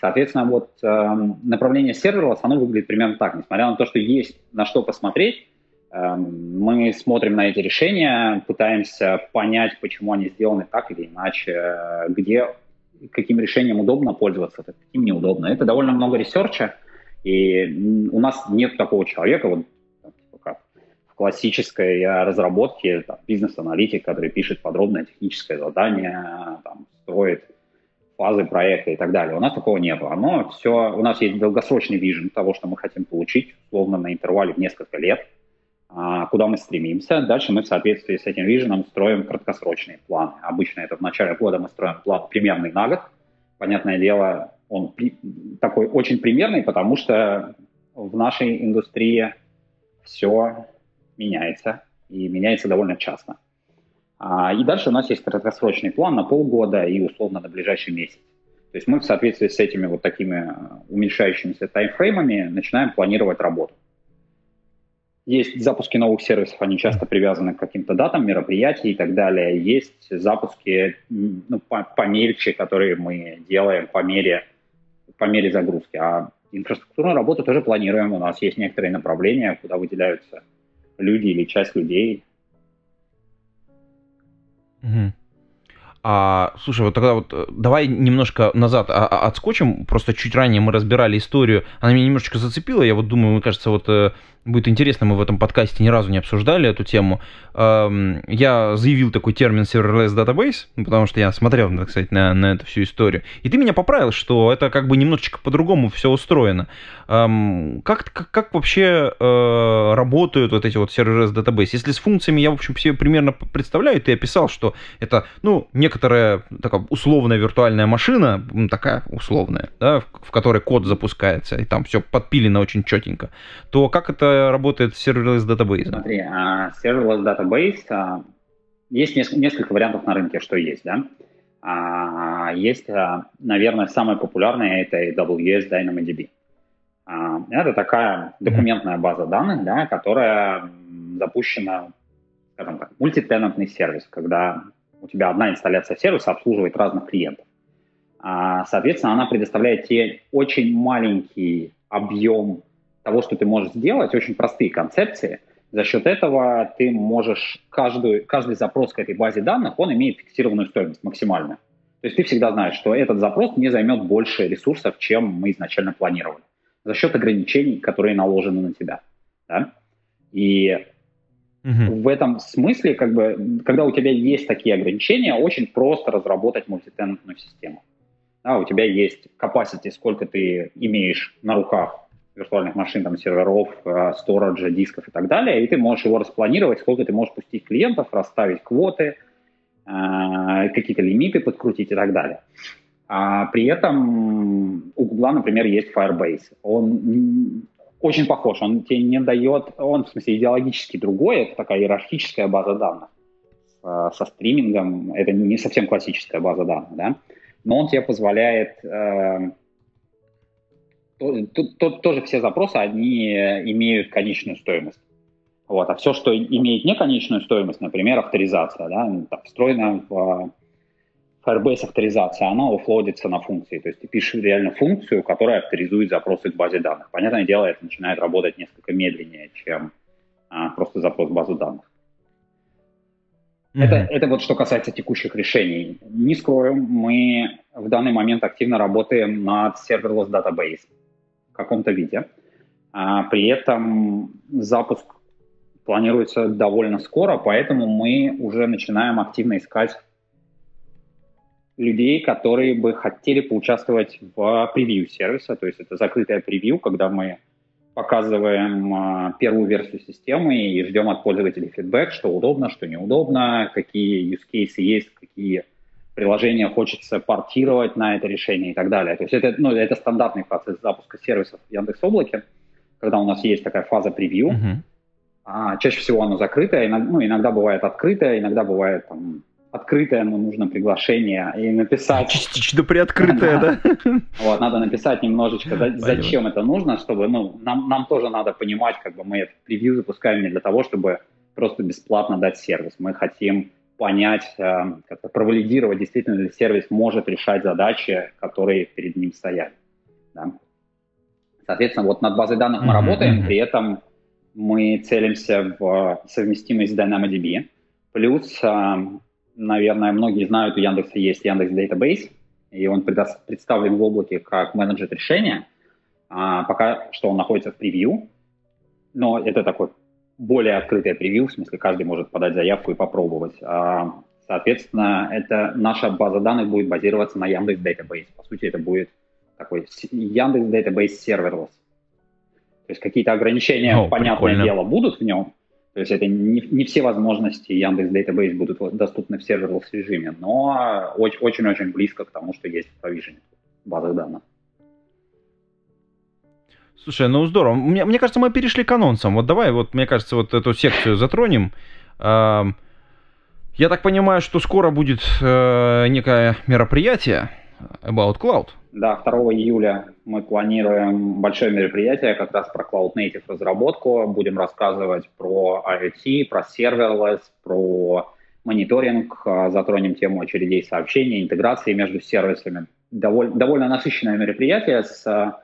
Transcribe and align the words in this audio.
Соответственно, 0.00 0.46
вот 0.46 0.70
э, 0.82 1.16
направление 1.42 1.92
serverless, 1.92 2.38
оно 2.40 2.58
выглядит 2.58 2.86
примерно 2.86 3.16
так. 3.16 3.34
Несмотря 3.34 3.66
на 3.66 3.76
то, 3.76 3.84
что 3.84 3.98
есть 3.98 4.40
на 4.52 4.64
что 4.64 4.82
посмотреть, 4.82 5.49
Эм, 5.49 5.49
мы 5.92 6.92
смотрим 6.92 7.34
на 7.34 7.48
эти 7.48 7.58
решения, 7.58 8.42
пытаемся 8.46 9.20
понять, 9.32 9.78
почему 9.80 10.12
они 10.12 10.28
сделаны 10.28 10.66
так 10.70 10.90
или 10.92 11.06
иначе, 11.06 12.06
где, 12.08 12.54
каким 13.10 13.40
решением 13.40 13.80
удобно 13.80 14.12
пользоваться, 14.12 14.62
каким 14.62 15.04
неудобно. 15.04 15.46
Это 15.46 15.64
довольно 15.64 15.92
много 15.92 16.16
research 16.16 16.64
а, 16.64 16.76
и 17.24 18.08
у 18.12 18.20
нас 18.20 18.44
нет 18.48 18.76
такого 18.76 19.04
человека, 19.04 19.48
вот 19.48 19.66
типа 20.04 20.38
как 20.40 20.60
в 21.08 21.14
классической 21.16 22.06
разработке, 22.06 23.04
бизнес-аналитик, 23.26 24.04
который 24.04 24.30
пишет 24.30 24.62
подробное 24.62 25.06
техническое 25.06 25.58
задание, 25.58 26.24
там, 26.62 26.86
строит 27.02 27.44
фазы 28.16 28.44
проекта 28.44 28.92
и 28.92 28.96
так 28.96 29.10
далее. 29.10 29.36
У 29.36 29.40
нас 29.40 29.54
такого 29.54 29.78
нет. 29.78 30.00
Оно 30.02 30.50
все, 30.50 30.94
у 30.94 31.02
нас 31.02 31.20
есть 31.20 31.38
долгосрочный 31.38 31.96
вижен 31.96 32.28
того, 32.30 32.54
что 32.54 32.68
мы 32.68 32.76
хотим 32.76 33.04
получить, 33.06 33.56
условно 33.66 33.98
на 33.98 34.12
интервале 34.12 34.54
в 34.54 34.58
несколько 34.58 34.96
лет– 34.96 35.26
куда 36.30 36.46
мы 36.46 36.56
стремимся. 36.56 37.22
Дальше 37.22 37.52
мы 37.52 37.62
в 37.62 37.66
соответствии 37.66 38.16
с 38.16 38.26
этим 38.26 38.44
виженом 38.44 38.84
строим 38.86 39.24
краткосрочные 39.24 39.98
планы. 40.06 40.32
Обычно 40.42 40.82
это 40.82 40.96
в 40.96 41.00
начале 41.00 41.34
года 41.34 41.58
мы 41.58 41.68
строим 41.68 41.96
план 42.04 42.28
примерный 42.28 42.70
на 42.72 42.88
год. 42.88 43.00
Понятное 43.58 43.98
дело, 43.98 44.52
он 44.68 44.94
такой 45.60 45.88
очень 45.88 46.18
примерный, 46.18 46.62
потому 46.62 46.96
что 46.96 47.54
в 47.94 48.16
нашей 48.16 48.64
индустрии 48.64 49.34
все 50.04 50.66
меняется, 51.16 51.82
и 52.08 52.28
меняется 52.28 52.68
довольно 52.68 52.96
часто. 52.96 53.36
А, 54.18 54.52
и 54.52 54.64
дальше 54.64 54.90
у 54.90 54.92
нас 54.92 55.10
есть 55.10 55.24
краткосрочный 55.24 55.90
план 55.90 56.14
на 56.14 56.24
полгода 56.24 56.84
и 56.84 57.00
условно 57.00 57.40
на 57.40 57.48
ближайший 57.48 57.94
месяц. 57.94 58.20
То 58.70 58.78
есть 58.78 58.86
мы 58.86 59.00
в 59.00 59.04
соответствии 59.04 59.48
с 59.48 59.58
этими 59.58 59.86
вот 59.86 60.02
такими 60.02 60.52
уменьшающимися 60.88 61.66
таймфреймами 61.66 62.42
начинаем 62.42 62.92
планировать 62.92 63.40
работу. 63.40 63.74
Есть 65.30 65.62
запуски 65.62 65.96
новых 65.96 66.22
сервисов, 66.22 66.60
они 66.60 66.76
часто 66.76 67.06
привязаны 67.06 67.54
к 67.54 67.58
каким-то 67.60 67.94
датам, 67.94 68.26
мероприятий 68.26 68.90
и 68.90 68.94
так 68.96 69.14
далее. 69.14 69.62
Есть 69.62 70.08
запуски 70.10 70.96
ну, 71.08 71.60
помельче, 71.96 72.52
которые 72.52 72.96
мы 72.96 73.40
делаем 73.48 73.86
по 73.86 74.02
мере, 74.02 74.44
по 75.18 75.26
мере 75.26 75.52
загрузки. 75.52 75.96
А 75.98 76.30
инфраструктурную 76.50 77.14
работу 77.14 77.44
тоже 77.44 77.60
планируем. 77.60 78.12
У 78.12 78.18
нас 78.18 78.42
есть 78.42 78.58
некоторые 78.58 78.90
направления, 78.90 79.56
куда 79.62 79.76
выделяются 79.76 80.42
люди 80.98 81.28
или 81.28 81.44
часть 81.44 81.76
людей. 81.76 82.24
Угу. 84.82 85.12
А, 86.02 86.54
слушай, 86.62 86.80
вот 86.80 86.94
тогда 86.94 87.12
вот 87.12 87.28
э, 87.32 87.46
давай 87.50 87.86
немножко 87.86 88.50
назад 88.54 88.88
а, 88.88 89.06
а, 89.06 89.26
отскочим. 89.26 89.84
Просто 89.84 90.14
чуть 90.14 90.34
ранее 90.34 90.60
мы 90.60 90.72
разбирали 90.72 91.18
историю. 91.18 91.64
Она 91.80 91.92
меня 91.92 92.06
немножечко 92.06 92.38
зацепила. 92.38 92.82
Я 92.82 92.94
вот 92.94 93.08
думаю, 93.08 93.32
мне 93.32 93.42
кажется, 93.42 93.68
вот 93.68 93.84
э, 93.88 94.12
будет 94.46 94.68
интересно, 94.68 95.06
мы 95.06 95.16
в 95.16 95.20
этом 95.20 95.38
подкасте 95.38 95.84
ни 95.84 95.88
разу 95.88 96.10
не 96.10 96.18
обсуждали 96.18 96.68
эту 96.68 96.84
тему. 96.84 97.20
Я 97.54 98.76
заявил 98.76 99.10
такой 99.10 99.32
термин 99.32 99.64
serverless 99.64 100.14
database, 100.14 100.66
ну, 100.76 100.84
потому 100.84 101.06
что 101.06 101.20
я 101.20 101.32
смотрел, 101.32 101.70
кстати, 101.84 102.08
на, 102.10 102.32
на 102.32 102.52
эту 102.52 102.64
всю 102.64 102.84
историю. 102.84 103.22
И 103.42 103.48
ты 103.48 103.58
меня 103.58 103.72
поправил, 103.72 104.12
что 104.12 104.52
это 104.52 104.70
как 104.70 104.88
бы 104.88 104.96
немножечко 104.96 105.38
по-другому 105.42 105.90
все 105.90 106.10
устроено. 106.10 106.68
Как, 107.06 108.12
как, 108.12 108.30
как 108.30 108.54
вообще 108.54 109.12
э, 109.18 109.94
работают 109.94 110.52
вот 110.52 110.64
эти 110.64 110.76
вот 110.76 110.90
serverless 110.90 111.34
database? 111.34 111.70
Если 111.72 111.90
с 111.90 111.98
функциями 111.98 112.40
я, 112.40 112.50
в 112.50 112.54
общем, 112.54 112.76
себе 112.76 112.94
примерно 112.94 113.32
представляю, 113.32 114.00
ты 114.00 114.12
описал, 114.12 114.48
что 114.48 114.74
это, 115.00 115.26
ну, 115.42 115.68
некоторая 115.90 116.42
такая 116.62 116.82
условная 116.88 117.36
виртуальная 117.36 117.86
машина, 117.86 118.40
такая 118.70 119.02
условная, 119.08 119.70
да, 119.80 120.00
в 120.00 120.30
которой 120.30 120.60
код 120.60 120.86
запускается, 120.86 121.56
и 121.56 121.64
там 121.64 121.82
все 121.82 122.00
подпилено 122.00 122.60
очень 122.60 122.84
четенько, 122.84 123.30
то 123.70 123.88
как 123.88 124.08
это 124.08 124.50
работает 124.52 124.92
serverless 124.92 125.40
database? 125.40 125.88
Смотри, 125.88 126.20
uh, 126.20 126.70
serverless 126.82 127.24
database, 127.24 127.82
uh, 127.90 128.22
есть 128.90 129.16
несколько, 129.16 129.72
вариантов 129.72 130.06
на 130.06 130.14
рынке, 130.14 130.38
что 130.38 130.56
есть, 130.56 130.84
да. 130.84 131.04
Uh, 131.62 132.56
есть, 132.56 132.86
наверное, 133.40 133.86
самое 133.86 134.16
популярное, 134.16 134.82
это 134.82 134.96
AWS 134.96 135.68
DynamoDB. 135.70 136.30
Это 137.50 137.72
такая 137.72 138.34
документная 138.38 138.96
база 138.96 139.26
данных, 139.26 139.64
да, 139.64 139.86
которая 139.86 140.70
запущена, 141.18 141.88
скажем 142.54 142.78
так, 142.78 142.92
мультитенантный 143.00 143.66
сервис, 143.66 144.06
когда 144.08 144.62
у 145.00 145.08
тебя 145.08 145.30
одна 145.30 145.50
инсталляция 145.50 145.96
сервиса 145.96 146.32
обслуживает 146.32 146.76
разных 146.76 147.06
клиентов. 147.06 147.46
Соответственно, 148.22 149.14
она 149.14 149.26
предоставляет 149.26 149.88
тебе 149.88 150.20
очень 150.30 150.76
маленький 150.76 151.72
объем 151.88 152.62
того, 153.02 153.22
что 153.22 153.36
ты 153.36 153.46
можешь 153.46 153.72
сделать, 153.72 154.14
очень 154.14 154.34
простые 154.34 154.70
концепции. 154.70 155.40
За 155.72 155.84
счет 155.84 156.06
этого 156.06 156.74
ты 156.76 156.90
можешь 156.90 157.64
каждую, 157.70 158.26
каждый 158.26 158.56
запрос 158.56 158.92
к 158.92 158.98
этой 158.98 159.14
базе 159.14 159.40
данных, 159.40 159.78
он 159.78 159.92
имеет 159.92 160.18
фиксированную 160.18 160.68
стоимость 160.68 161.02
максимальную. 161.02 161.58
То 162.00 162.06
есть 162.06 162.16
ты 162.16 162.24
всегда 162.24 162.52
знаешь, 162.52 162.74
что 162.74 162.94
этот 162.94 163.18
запрос 163.18 163.56
не 163.56 163.70
займет 163.70 164.04
больше 164.04 164.48
ресурсов, 164.48 164.98
чем 164.98 165.26
мы 165.26 165.50
изначально 165.52 165.92
планировали. 165.92 166.42
За 166.84 166.94
счет 166.94 167.14
ограничений, 167.14 167.78
которые 167.78 168.14
наложены 168.14 168.60
на 168.62 168.72
тебя. 168.72 169.00
Да? 169.48 169.72
И 170.32 170.86
угу. 171.64 172.02
в 172.02 172.08
этом 172.08 172.38
смысле, 172.40 172.94
как 172.94 173.14
бы, 173.14 173.60
когда 173.64 173.84
у 173.84 173.92
тебя 173.92 174.10
есть 174.10 174.46
такие 174.46 174.74
ограничения, 174.74 175.34
очень 175.34 175.66
просто 175.66 176.10
разработать 176.10 176.68
мультитенантную 176.68 177.36
систему. 177.36 177.82
Да, 178.42 178.58
у 178.58 178.64
тебя 178.64 178.84
есть 178.84 179.26
capacity, 179.38 179.90
сколько 179.90 180.26
ты 180.26 180.72
имеешь 180.74 181.36
на 181.42 181.56
руках 181.56 182.08
виртуальных 182.34 182.74
машин, 182.74 183.02
там, 183.02 183.18
серверов, 183.18 183.68
сториджа, 184.18 184.70
дисков 184.70 185.08
и 185.08 185.10
так 185.10 185.28
далее, 185.28 185.62
и 185.62 185.66
ты 185.66 185.76
можешь 185.76 186.06
его 186.06 186.18
распланировать, 186.18 186.80
сколько 186.80 187.04
ты 187.04 187.12
можешь 187.12 187.34
пустить 187.34 187.64
клиентов, 187.64 188.08
расставить 188.12 188.62
квоты, 188.62 189.16
э, 189.86 190.68
какие-то 190.74 191.02
лимиты 191.02 191.40
подкрутить 191.40 191.90
и 191.90 191.94
так 191.94 192.12
далее. 192.12 192.40
А 193.08 193.46
при 193.46 193.66
этом 193.66 194.92
у 194.94 195.04
Google, 195.04 195.32
например, 195.32 195.66
есть 195.66 195.92
Firebase. 195.92 196.52
Он 196.62 197.64
очень 198.00 198.26
похож, 198.26 198.62
он 198.62 198.82
тебе 198.82 199.02
не 199.02 199.20
дает, 199.20 199.74
он, 199.78 200.04
в 200.04 200.08
смысле, 200.08 200.36
идеологически 200.36 200.96
другой, 200.96 201.42
это 201.42 201.56
такая 201.56 201.80
иерархическая 201.80 202.48
база 202.48 202.74
данных 202.74 203.08
со 203.82 204.26
стримингом, 204.26 205.14
это 205.14 205.32
не 205.32 205.56
совсем 205.56 205.86
классическая 205.86 206.40
база 206.40 206.64
данных, 206.64 206.90
да, 206.92 207.16
но 207.64 207.78
он 207.78 207.88
тебе 207.88 208.02
позволяет 208.02 208.84
э, 208.84 209.50
тут, 211.18 211.78
тут 211.78 212.02
тоже 212.02 212.22
все 212.22 212.40
запросы, 212.40 212.76
они 212.76 213.32
имеют 213.32 214.10
конечную 214.10 214.56
стоимость. 214.56 215.00
Вот. 215.68 215.88
А 215.88 215.94
все, 215.94 216.14
что 216.14 216.36
имеет 216.36 216.84
неконечную 216.84 217.42
стоимость, 217.42 217.80
например, 217.80 218.18
авторизация, 218.18 218.88
да, 218.88 219.04
ну, 219.04 219.26
там, 219.30 219.40
встроена 219.44 220.04
в 220.08 220.50
Firebase 221.44 221.84
авторизация, 221.84 222.48
она 222.48 222.68
офлодится 222.68 223.28
на 223.28 223.40
функции. 223.40 223.78
То 223.78 223.88
есть 223.88 224.00
ты 224.00 224.08
пишешь 224.08 224.42
реально 224.42 224.72
функцию, 224.72 225.22
которая 225.22 225.60
авторизует 225.60 226.10
запросы 226.10 226.50
к 226.50 226.56
базе 226.56 226.80
данных. 226.80 227.10
Понятное 227.10 227.44
дело, 227.44 227.64
это 227.64 227.82
начинает 227.82 228.18
работать 228.18 228.58
несколько 228.58 228.92
медленнее, 228.92 229.50
чем 229.54 229.92
а, 230.50 230.70
просто 230.70 231.00
запрос 231.00 231.30
в 231.30 231.32
базу 231.32 231.54
данных. 231.54 231.90
Mm-hmm. 233.74 233.82
Это, 233.84 233.94
это 233.94 234.26
вот 234.26 234.42
что 234.42 234.54
касается 234.54 234.90
текущих 234.90 235.34
решений. 235.34 235.98
Не 236.02 236.34
скрою, 236.34 236.74
мы 236.74 237.58
в 237.74 237.88
данный 237.88 238.12
момент 238.12 238.44
активно 238.44 238.78
работаем 238.78 239.44
над 239.44 239.76
serverless 239.76 240.28
database 240.28 240.80
каком-то 241.60 241.90
виде. 241.92 242.28
А 242.92 243.24
при 243.24 243.48
этом 243.48 244.32
запуск 244.50 245.06
планируется 245.84 246.48
довольно 246.48 246.98
скоро, 246.98 247.38
поэтому 247.38 247.86
мы 247.86 248.36
уже 248.40 248.66
начинаем 248.66 249.20
активно 249.20 249.58
искать 249.58 249.92
людей, 251.80 252.20
которые 252.20 252.74
бы 252.74 252.92
хотели 252.92 253.40
поучаствовать 253.40 254.18
в 254.36 254.70
превью 254.74 255.08
сервиса. 255.08 255.56
То 255.56 255.66
есть 255.66 255.80
это 255.80 255.96
закрытое 255.96 256.40
превью, 256.40 256.78
когда 256.78 257.08
мы 257.08 257.38
показываем 257.94 258.94
а, 258.94 259.32
первую 259.38 259.66
версию 259.66 260.00
системы 260.00 260.56
и 260.56 260.84
ждем 260.84 261.08
от 261.08 261.22
пользователей 261.22 261.72
фидбэк, 261.74 262.12
что 262.12 262.28
удобно, 262.28 262.70
что 262.70 262.86
неудобно, 262.86 263.70
какие 263.74 264.32
use 264.32 264.42
cases 264.52 264.74
есть, 264.76 265.12
какие 265.14 265.64
приложение 266.14 266.68
хочется 266.68 267.18
портировать 267.18 267.96
на 267.96 268.16
это 268.16 268.26
решение 268.26 268.72
и 268.72 268.74
так 268.74 268.90
далее. 268.90 269.16
То 269.16 269.24
есть 269.24 269.34
это, 269.34 269.54
ну, 269.58 269.72
это 269.72 269.94
стандартный 269.96 270.44
процесс 270.44 270.76
запуска 270.80 271.18
сервисов 271.18 271.60
в 271.68 271.72
Яндекс 271.72 271.98
Облаке, 272.02 272.44
когда 272.98 273.18
у 273.18 273.26
нас 273.26 273.42
есть 273.42 273.64
такая 273.64 273.82
фаза 273.84 274.10
превью. 274.10 274.50
Uh-huh. 274.50 274.76
А, 275.44 275.76
чаще 275.78 276.00
всего 276.00 276.22
оно 276.22 276.36
закрытое, 276.36 276.86
иногда, 276.86 277.10
ну, 277.10 277.24
иногда 277.24 277.50
бывает 277.50 277.82
открытое, 277.84 278.38
иногда 278.38 278.64
бывает 278.64 279.08
там, 279.08 279.42
открытое, 279.70 280.24
но 280.24 280.36
нужно 280.36 280.66
приглашение 280.66 281.52
и 281.56 281.70
написать... 281.70 282.28
Частично 282.28 282.82
приоткрытое, 282.82 283.60
да? 283.60 284.20
Вот, 284.40 284.60
надо 284.60 284.78
написать 284.78 285.22
немножечко, 285.22 285.94
зачем 285.96 286.46
это 286.46 286.62
нужно, 286.62 286.98
чтобы, 286.98 287.28
ну, 287.28 287.58
нам, 287.62 287.88
нам 287.88 288.06
тоже 288.06 288.28
надо 288.30 288.52
понимать, 288.52 288.96
как 289.02 289.14
бы 289.14 289.24
мы 289.24 289.38
это 289.38 289.52
превью 289.64 289.96
запускаем 289.96 290.42
не 290.42 290.48
для 290.48 290.60
того, 290.60 290.82
чтобы 290.82 291.20
просто 291.54 291.82
бесплатно 291.82 292.38
дать 292.38 292.58
сервис. 292.58 292.94
Мы 292.98 293.14
хотим 293.14 293.70
понять, 293.96 294.54
э, 294.56 294.62
как-то 295.08 295.28
провалидировать, 295.28 295.98
действительно 295.98 296.34
ли 296.34 296.50
сервис 296.50 296.86
может 296.90 297.28
решать 297.28 297.62
задачи, 297.62 298.32
которые 298.40 298.86
перед 298.86 299.14
ним 299.14 299.32
стоят. 299.32 299.72
Да? 300.34 300.52
Соответственно, 301.66 302.06
вот 302.06 302.22
над 302.22 302.34
базой 302.36 302.56
данных 302.56 302.82
мы 302.82 302.94
работаем, 302.94 303.44
при 303.44 303.56
этом 303.56 304.00
мы 304.54 304.98
целимся 304.98 305.76
в 305.78 306.22
совместимость 306.26 306.94
с 306.94 306.98
DynamoDB. 306.98 307.68
Плюс, 308.12 308.58
э, 308.64 308.96
наверное, 309.60 310.12
многие 310.12 310.46
знают, 310.46 310.76
у 310.76 310.80
Яндекса 310.80 311.18
есть 311.18 311.44
Яндекс 311.44 311.72
Database, 311.72 312.30
и 312.70 312.86
он 312.86 313.02
представлен 313.02 313.96
в 313.96 314.02
облаке 314.02 314.38
как 314.38 314.74
менеджер 314.74 315.08
решения. 315.10 315.66
А 316.28 316.64
пока 316.64 317.08
что 317.12 317.28
он 317.28 317.36
находится 317.36 317.72
в 317.72 317.76
превью, 317.76 318.28
но 319.14 319.38
это 319.38 319.62
такой 319.62 319.88
более 320.38 320.76
открытое 320.76 321.14
превью, 321.14 321.48
в 321.48 321.52
смысле 321.52 321.78
каждый 321.78 322.04
может 322.04 322.30
подать 322.30 322.54
заявку 322.54 322.92
и 322.92 322.94
попробовать. 322.94 323.56
А, 323.62 324.22
соответственно, 324.46 325.28
это 325.30 325.72
наша 325.74 326.10
база 326.10 326.40
данных 326.40 326.68
будет 326.68 326.88
базироваться 326.88 327.38
на 327.38 327.46
Яндекс 327.46 327.82
Database. 327.82 328.28
По 328.36 328.44
сути, 328.44 328.66
это 328.66 328.78
будет 328.78 329.10
такой 329.58 329.86
Яндекс 330.10 330.66
Database 330.66 331.10
Serverless. 331.26 331.70
То 332.86 332.92
есть 332.92 333.00
какие-то 333.00 333.32
ограничения, 333.32 333.96
О, 333.96 334.08
понятное 334.08 334.36
прикольно. 334.36 334.64
дело, 334.64 334.84
будут 334.84 335.20
в 335.20 335.24
нем, 335.24 335.52
То 336.00 336.02
есть 336.02 336.12
это 336.12 336.26
не, 336.26 336.62
не 336.62 336.84
все 336.86 337.02
возможности 337.02 337.72
Яндекс 337.72 338.10
Database 338.10 338.54
будут 338.54 338.96
доступны 338.96 339.36
в 339.36 339.42
серверлess 339.42 339.84
режиме, 339.92 340.34
но 340.40 341.12
очень-очень 341.18 341.92
близко 341.92 342.24
к 342.24 342.30
тому, 342.30 342.54
что 342.54 342.68
есть 342.68 342.88
в 342.88 343.00
провижене 343.02 343.40
базах 343.84 344.14
данных. 344.14 344.40
Слушай, 346.96 347.28
ну 347.28 347.44
здорово. 347.44 347.74
Мне, 347.74 348.06
мне 348.06 348.18
кажется, 348.18 348.40
мы 348.40 348.50
перешли 348.50 348.82
к 348.82 348.90
анонсам. 348.92 349.34
Вот 349.34 349.44
давай, 349.44 349.72
вот, 349.72 349.92
мне 349.92 350.06
кажется, 350.06 350.36
вот 350.36 350.54
эту 350.54 350.72
секцию 350.72 351.16
затронем. 351.16 351.72
Я 352.18 352.74
так 353.78 354.00
понимаю, 354.00 354.40
что 354.40 354.58
скоро 354.58 354.90
будет 354.90 355.20
э, 355.42 356.06
некое 356.08 356.56
мероприятие 356.66 357.50
About 358.00 358.38
Cloud. 358.38 358.68
Да, 358.92 359.22
2 359.24 359.32
июля 359.54 360.06
мы 360.24 360.42
планируем 360.42 361.40
большое 361.40 361.70
мероприятие 361.70 362.34
как 362.34 362.52
раз 362.52 362.68
про 362.70 362.84
Cloud 362.84 363.12
Native 363.16 363.44
разработку. 363.46 364.26
Будем 364.26 364.58
рассказывать 364.58 365.28
про 365.36 365.84
IoT, 365.86 366.48
про 366.48 366.62
serverless, 366.62 367.40
про 367.62 368.34
мониторинг, 368.64 369.42
а, 369.46 369.70
затронем 369.70 370.16
тему 370.16 370.40
очередей 370.40 370.82
сообщений, 370.82 371.42
интеграции 371.42 371.92
между 371.92 372.20
сервисами. 372.20 372.86
Довольно, 373.12 373.54
довольно 373.54 373.88
насыщенное 373.88 374.36
мероприятие 374.36 375.04
с 375.04 375.24
а, 375.26 375.60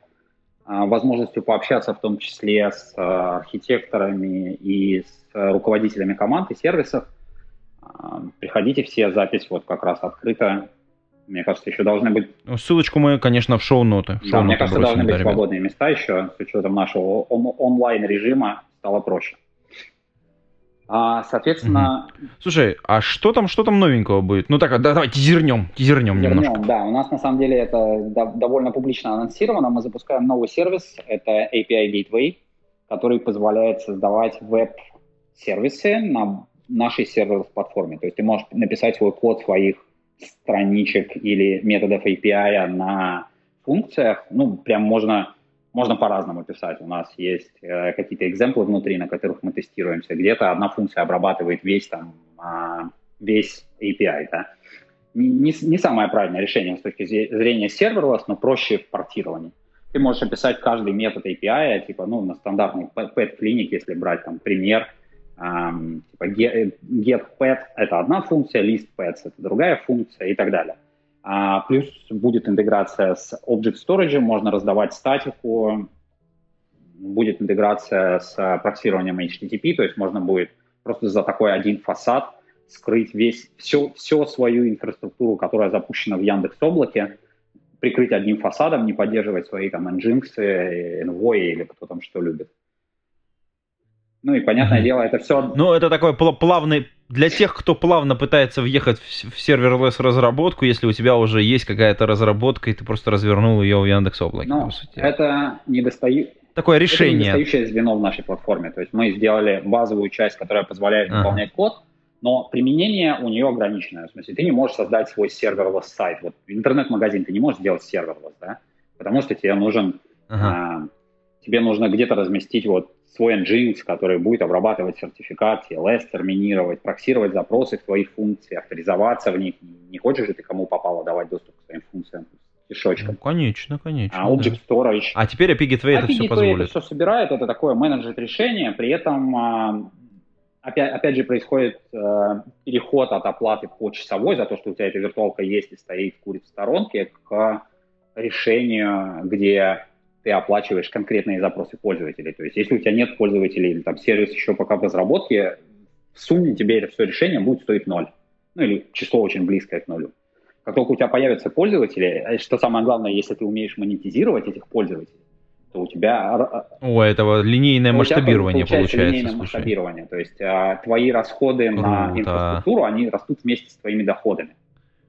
возможностью 0.65 1.43
пообщаться 1.43 1.95
в 1.95 2.01
том 2.01 2.19
числе 2.19 2.71
с 2.71 2.95
а, 2.97 3.39
архитекторами 3.39 4.55
и 4.55 5.03
с 5.03 5.31
руководителями 5.35 6.15
команд 6.15 6.51
и 6.53 6.55
сервисов. 6.55 7.07
Приходите 8.41 8.83
все, 8.83 9.13
запись 9.13 9.47
вот 9.51 9.65
как 9.65 9.85
раз 9.85 9.99
открыта 10.03 10.69
мне 11.27 11.45
кажется, 11.45 11.71
еще 11.71 11.83
должны 11.83 12.11
быть... 12.11 12.31
Ну, 12.45 12.57
ссылочку 12.57 12.99
мы, 12.99 13.19
конечно, 13.19 13.59
в 13.59 13.63
шоу-ноты. 13.63 14.21
Шоу 14.23 14.33
да, 14.33 14.43
мне 14.43 14.57
кажется, 14.57 14.81
должны 14.81 15.05
быть 15.05 15.15
ребят. 15.15 15.23
свободные 15.23 15.61
места 15.61 15.89
еще. 15.89 16.31
С 16.37 16.41
учетом 16.41 16.75
нашего 16.75 17.23
он- 17.23 17.55
онлайн-режима 17.59 18.63
стало 18.79 19.01
проще. 19.01 19.37
А, 20.89 21.25
соответственно... 21.25 22.09
Угу. 22.17 22.29
Слушай, 22.41 22.77
а 22.85 23.01
что 23.01 23.33
там, 23.33 23.49
что 23.49 23.65
там 23.65 23.81
новенького 23.81 24.21
будет? 24.21 24.49
Ну 24.49 24.59
так, 24.59 24.71
да, 24.71 24.95
давай 24.95 25.09
тизернем, 25.09 25.69
тизернем, 25.75 26.21
немножко. 26.21 26.61
Да, 26.61 26.85
у 26.85 26.93
нас 26.93 27.11
на 27.11 27.19
самом 27.19 27.41
деле 27.41 27.59
это 27.59 27.99
довольно 28.37 28.71
публично 28.71 29.15
анонсировано. 29.15 29.71
Мы 29.71 29.83
запускаем 29.83 30.27
новый 30.27 30.49
сервис, 30.49 30.97
это 31.09 31.49
API 31.53 31.91
Gateway, 31.93 32.37
который 32.89 33.19
позволяет 33.19 33.81
создавать 33.81 34.39
веб-сервисы 34.41 35.99
на 35.99 36.47
нашей 36.69 37.05
сервер-платформе. 37.07 37.99
То 37.99 38.07
есть 38.07 38.17
ты 38.17 38.23
можешь 38.23 38.47
написать 38.53 38.97
свой 38.97 39.13
код 39.13 39.43
своих 39.43 39.86
страничек 40.19 41.17
или 41.17 41.61
методов 41.63 42.05
API 42.05 42.67
на 42.67 43.29
функциях, 43.65 44.27
ну, 44.31 44.57
прям 44.57 44.83
можно, 44.83 45.35
можно 45.73 45.97
по-разному 45.97 46.45
писать. 46.45 46.81
У 46.81 46.87
нас 46.87 47.13
есть 47.17 47.53
э, 47.63 47.93
какие-то 47.93 48.29
экземплы 48.29 48.65
внутри, 48.65 48.97
на 48.99 49.09
которых 49.09 49.43
мы 49.43 49.53
тестируемся. 49.53 50.15
Где-то 50.15 50.51
одна 50.51 50.69
функция 50.69 51.03
обрабатывает 51.03 51.65
весь, 51.65 51.89
там, 51.89 52.15
э, 52.39 52.89
весь 53.21 53.67
API, 53.81 54.29
да. 54.31 54.47
Не, 55.15 55.55
не, 55.63 55.79
самое 55.79 56.09
правильное 56.09 56.43
решение 56.43 56.77
с 56.77 56.83
точки 56.83 57.07
зрения 57.07 57.69
серверлess, 57.69 58.25
но 58.29 58.37
проще 58.37 58.79
в 58.79 58.89
портировании. 58.89 59.53
Ты 59.93 59.99
можешь 59.99 60.23
описать 60.23 60.61
каждый 60.61 60.93
метод 60.93 61.25
API, 61.25 61.87
типа, 61.87 62.07
ну, 62.07 62.21
на 62.21 62.35
стандартный 62.35 62.89
pet 62.95 63.37
клиник, 63.37 63.73
если 63.73 63.95
брать 63.95 64.25
там 64.25 64.39
пример– 64.39 64.87
типа 65.37 66.25
getPet— 66.25 67.59
это 67.77 68.01
одна 68.01 68.23
функция, 68.23 68.63
listPets— 68.63 69.21
это 69.25 69.35
другая 69.37 69.83
функция 69.87 70.29
и 70.29 70.35
так 70.35 70.51
далее. 70.51 70.77
А, 71.23 71.61
плюс 71.61 71.89
будет 72.11 72.49
интеграция 72.49 73.15
с 73.15 73.39
Object 73.47 73.77
Storage, 73.87 74.19
можно 74.21 74.51
раздавать 74.51 74.95
статику, 74.95 75.89
будет 76.95 77.43
интеграция 77.43 78.21
с 78.21 78.35
проксированием 78.63 79.19
HTTP, 79.19 79.75
то 79.75 79.83
есть 79.83 79.97
можно 79.97 80.21
будет 80.21 80.51
просто 80.83 81.09
за 81.09 81.23
такой 81.23 81.53
один 81.53 81.81
фасад 81.81 82.31
скрыть 82.69 83.13
весь, 83.13 83.51
все, 83.57 83.91
всю 83.95 84.25
свою 84.27 84.69
инфраструктуру, 84.69 85.37
которая 85.37 85.71
запущена 85.71 86.17
в 86.17 86.21
Яндекс 86.21 86.57
Облаке, 86.61 87.19
прикрыть 87.81 88.13
одним 88.13 88.39
фасадом, 88.39 88.87
не 88.87 88.93
поддерживать 88.93 89.47
свои 89.47 89.69
там 89.69 89.89
Nginx, 89.89 90.39
Envoy 90.39 91.39
или 91.39 91.65
кто 91.65 91.87
там 91.87 92.01
что 92.01 92.21
любит. 92.21 92.51
Ну 94.27 94.35
и, 94.35 94.41
понятное 94.41 94.83
дело, 94.83 95.03
это 95.03 95.21
все... 95.21 95.41
Ну, 95.55 95.73
это 95.73 95.89
такой 95.89 96.13
плавный... 96.13 96.89
Для 97.09 97.31
тех, 97.31 97.55
кто 97.55 97.77
плавно 97.77 98.17
пытается 98.17 98.61
въехать 98.61 98.99
в 98.99 99.37
серверлess 99.39 100.03
разработку, 100.03 100.65
если 100.65 100.89
у 100.89 100.93
тебя 100.93 101.15
уже 101.15 101.45
есть 101.45 101.65
какая-то 101.65 102.07
разработка, 102.07 102.71
и 102.71 102.73
ты 102.73 102.85
просто 102.85 103.13
развернул 103.13 103.63
ее 103.63 103.79
в 103.79 103.85
Яндекс 103.85 104.21
Облаке, 104.21 104.49
ну, 104.49 104.69
это 104.97 105.61
недостаю... 105.69 106.27
Такое 106.55 106.79
решение. 106.79 107.29
Это 107.29 107.39
недостающее 107.39 107.67
звено 107.69 107.97
в 107.97 108.03
нашей 108.03 108.25
платформе. 108.25 108.73
То 108.73 108.81
есть 108.81 108.93
мы 108.93 109.13
сделали 109.13 109.63
базовую 109.65 110.11
часть, 110.11 110.37
которая 110.37 110.65
позволяет 110.65 111.09
ага. 111.09 111.19
выполнять 111.19 111.53
код, 111.53 111.75
но 112.21 112.49
применение 112.51 113.17
у 113.21 113.29
нее 113.29 113.47
ограниченное. 113.47 114.09
В 114.09 114.11
смысле, 114.11 114.35
ты 114.35 114.43
не 114.43 114.51
можешь 114.51 114.75
создать 114.75 115.09
свой 115.09 115.29
серверлess 115.29 115.85
сайт. 115.85 116.19
Вот 116.23 116.35
интернет-магазин 116.49 117.25
ты 117.25 117.33
не 117.33 117.39
можешь 117.39 117.61
сделать 117.61 117.83
серверлess, 117.83 118.35
да? 118.41 118.59
Потому 118.99 119.23
что 119.23 119.37
тебе 119.37 119.55
нужен... 119.55 120.01
Ага. 120.29 120.89
Тебе 121.47 121.61
нужно 121.61 121.89
где-то 121.89 122.17
разместить 122.17 122.67
вот 122.67 122.91
свой 123.15 123.41
Nginx, 123.41 123.77
который 123.87 124.19
будет 124.19 124.43
обрабатывать 124.43 124.99
сертификат, 124.99 125.65
TLS 125.71 126.11
терминировать, 126.11 126.83
проксировать 126.83 127.33
запросы 127.33 127.79
в 127.79 127.85
твои 127.85 128.03
функции, 128.03 128.57
авторизоваться 128.57 129.31
в 129.31 129.39
них. 129.39 129.55
Не 129.89 129.99
хочешь 129.99 130.27
же 130.27 130.35
ты 130.35 130.43
кому 130.43 130.67
попало 130.67 131.05
давать 131.05 131.29
доступ 131.29 131.55
к 131.55 131.67
своим 131.67 131.83
функциям 131.93 132.27
кишочком? 132.69 133.15
Ну, 133.15 133.17
конечно, 133.19 133.79
конечно. 133.79 134.21
А 134.21 134.29
Object 134.29 134.59
да. 134.69 134.75
Storage... 134.75 135.13
А 135.15 135.27
теперь 135.29 135.53
API 135.53 135.69
Gateway 135.69 135.95
а 135.95 135.99
это 136.01 136.09
все 136.09 136.29
позволит. 136.29 136.69
это 136.69 136.69
все 136.69 136.81
собирает, 136.81 137.31
это 137.31 137.47
такое 137.47 137.75
менеджер 137.77 138.13
решение, 138.17 138.73
при 138.73 138.91
этом 138.91 139.37
а, 139.37 139.91
опять, 140.63 140.93
опять 140.93 141.15
же 141.15 141.23
происходит 141.23 141.81
э, 141.93 141.97
переход 142.65 143.13
от 143.13 143.25
оплаты 143.25 143.69
по 143.69 143.91
часовой 143.91 144.35
за 144.35 144.47
то, 144.47 144.57
что 144.57 144.71
у 144.71 144.75
тебя 144.75 144.89
эта 144.89 144.99
виртуалка 144.99 145.45
есть 145.45 145.71
и 145.71 145.77
стоит, 145.77 146.17
курит 146.25 146.43
в 146.43 146.49
сторонке, 146.49 147.13
к 147.23 147.63
решению, 148.17 149.21
где 149.25 149.87
ты 150.27 150.33
оплачиваешь 150.33 150.91
конкретные 150.91 151.39
запросы 151.39 151.79
пользователей. 151.81 152.33
То 152.33 152.43
есть 152.43 152.57
если 152.57 152.75
у 152.75 152.79
тебя 152.81 152.91
нет 152.91 153.17
пользователей 153.17 153.71
или 153.71 153.83
там 153.83 153.97
сервис 153.97 154.33
еще 154.33 154.55
пока 154.55 154.75
в 154.75 154.83
разработке, 154.83 155.59
в 156.15 156.21
сумме 156.21 156.57
тебе 156.57 156.79
это 156.79 156.89
все 156.89 157.05
решение 157.05 157.39
будет 157.39 157.61
стоить 157.61 157.87
ноль. 157.87 158.09
Ну 158.57 158.63
или 158.65 158.87
число 158.93 159.23
очень 159.23 159.47
близкое 159.47 159.79
к 159.79 159.87
нулю. 159.87 160.11
Как 160.65 160.75
только 160.75 160.91
у 160.91 160.97
тебя 160.97 161.07
появятся 161.07 161.49
пользователи, 161.49 162.25
а 162.27 162.39
что 162.41 162.59
самое 162.59 162.85
главное, 162.85 163.13
если 163.13 163.35
ты 163.35 163.45
умеешь 163.45 163.77
монетизировать 163.77 164.49
этих 164.49 164.67
пользователей, 164.67 165.21
то 165.73 165.83
у 165.83 165.87
тебя... 165.87 166.67
О, 166.81 167.03
этого 167.05 167.41
линейное 167.43 167.93
масштабирование 167.93 168.67
получается. 168.67 168.97
линейное 168.97 169.31
слушай. 169.31 169.43
масштабирование. 169.43 170.07
То 170.07 170.17
есть 170.17 170.41
а, 170.41 170.81
твои 170.83 171.13
расходы 171.13 171.69
Круто. 171.69 171.83
на 171.83 172.13
инфраструктуру, 172.17 172.83
они 172.83 173.09
растут 173.11 173.39
вместе 173.45 173.71
с 173.71 173.77
твоими 173.77 174.03
доходами 174.03 174.57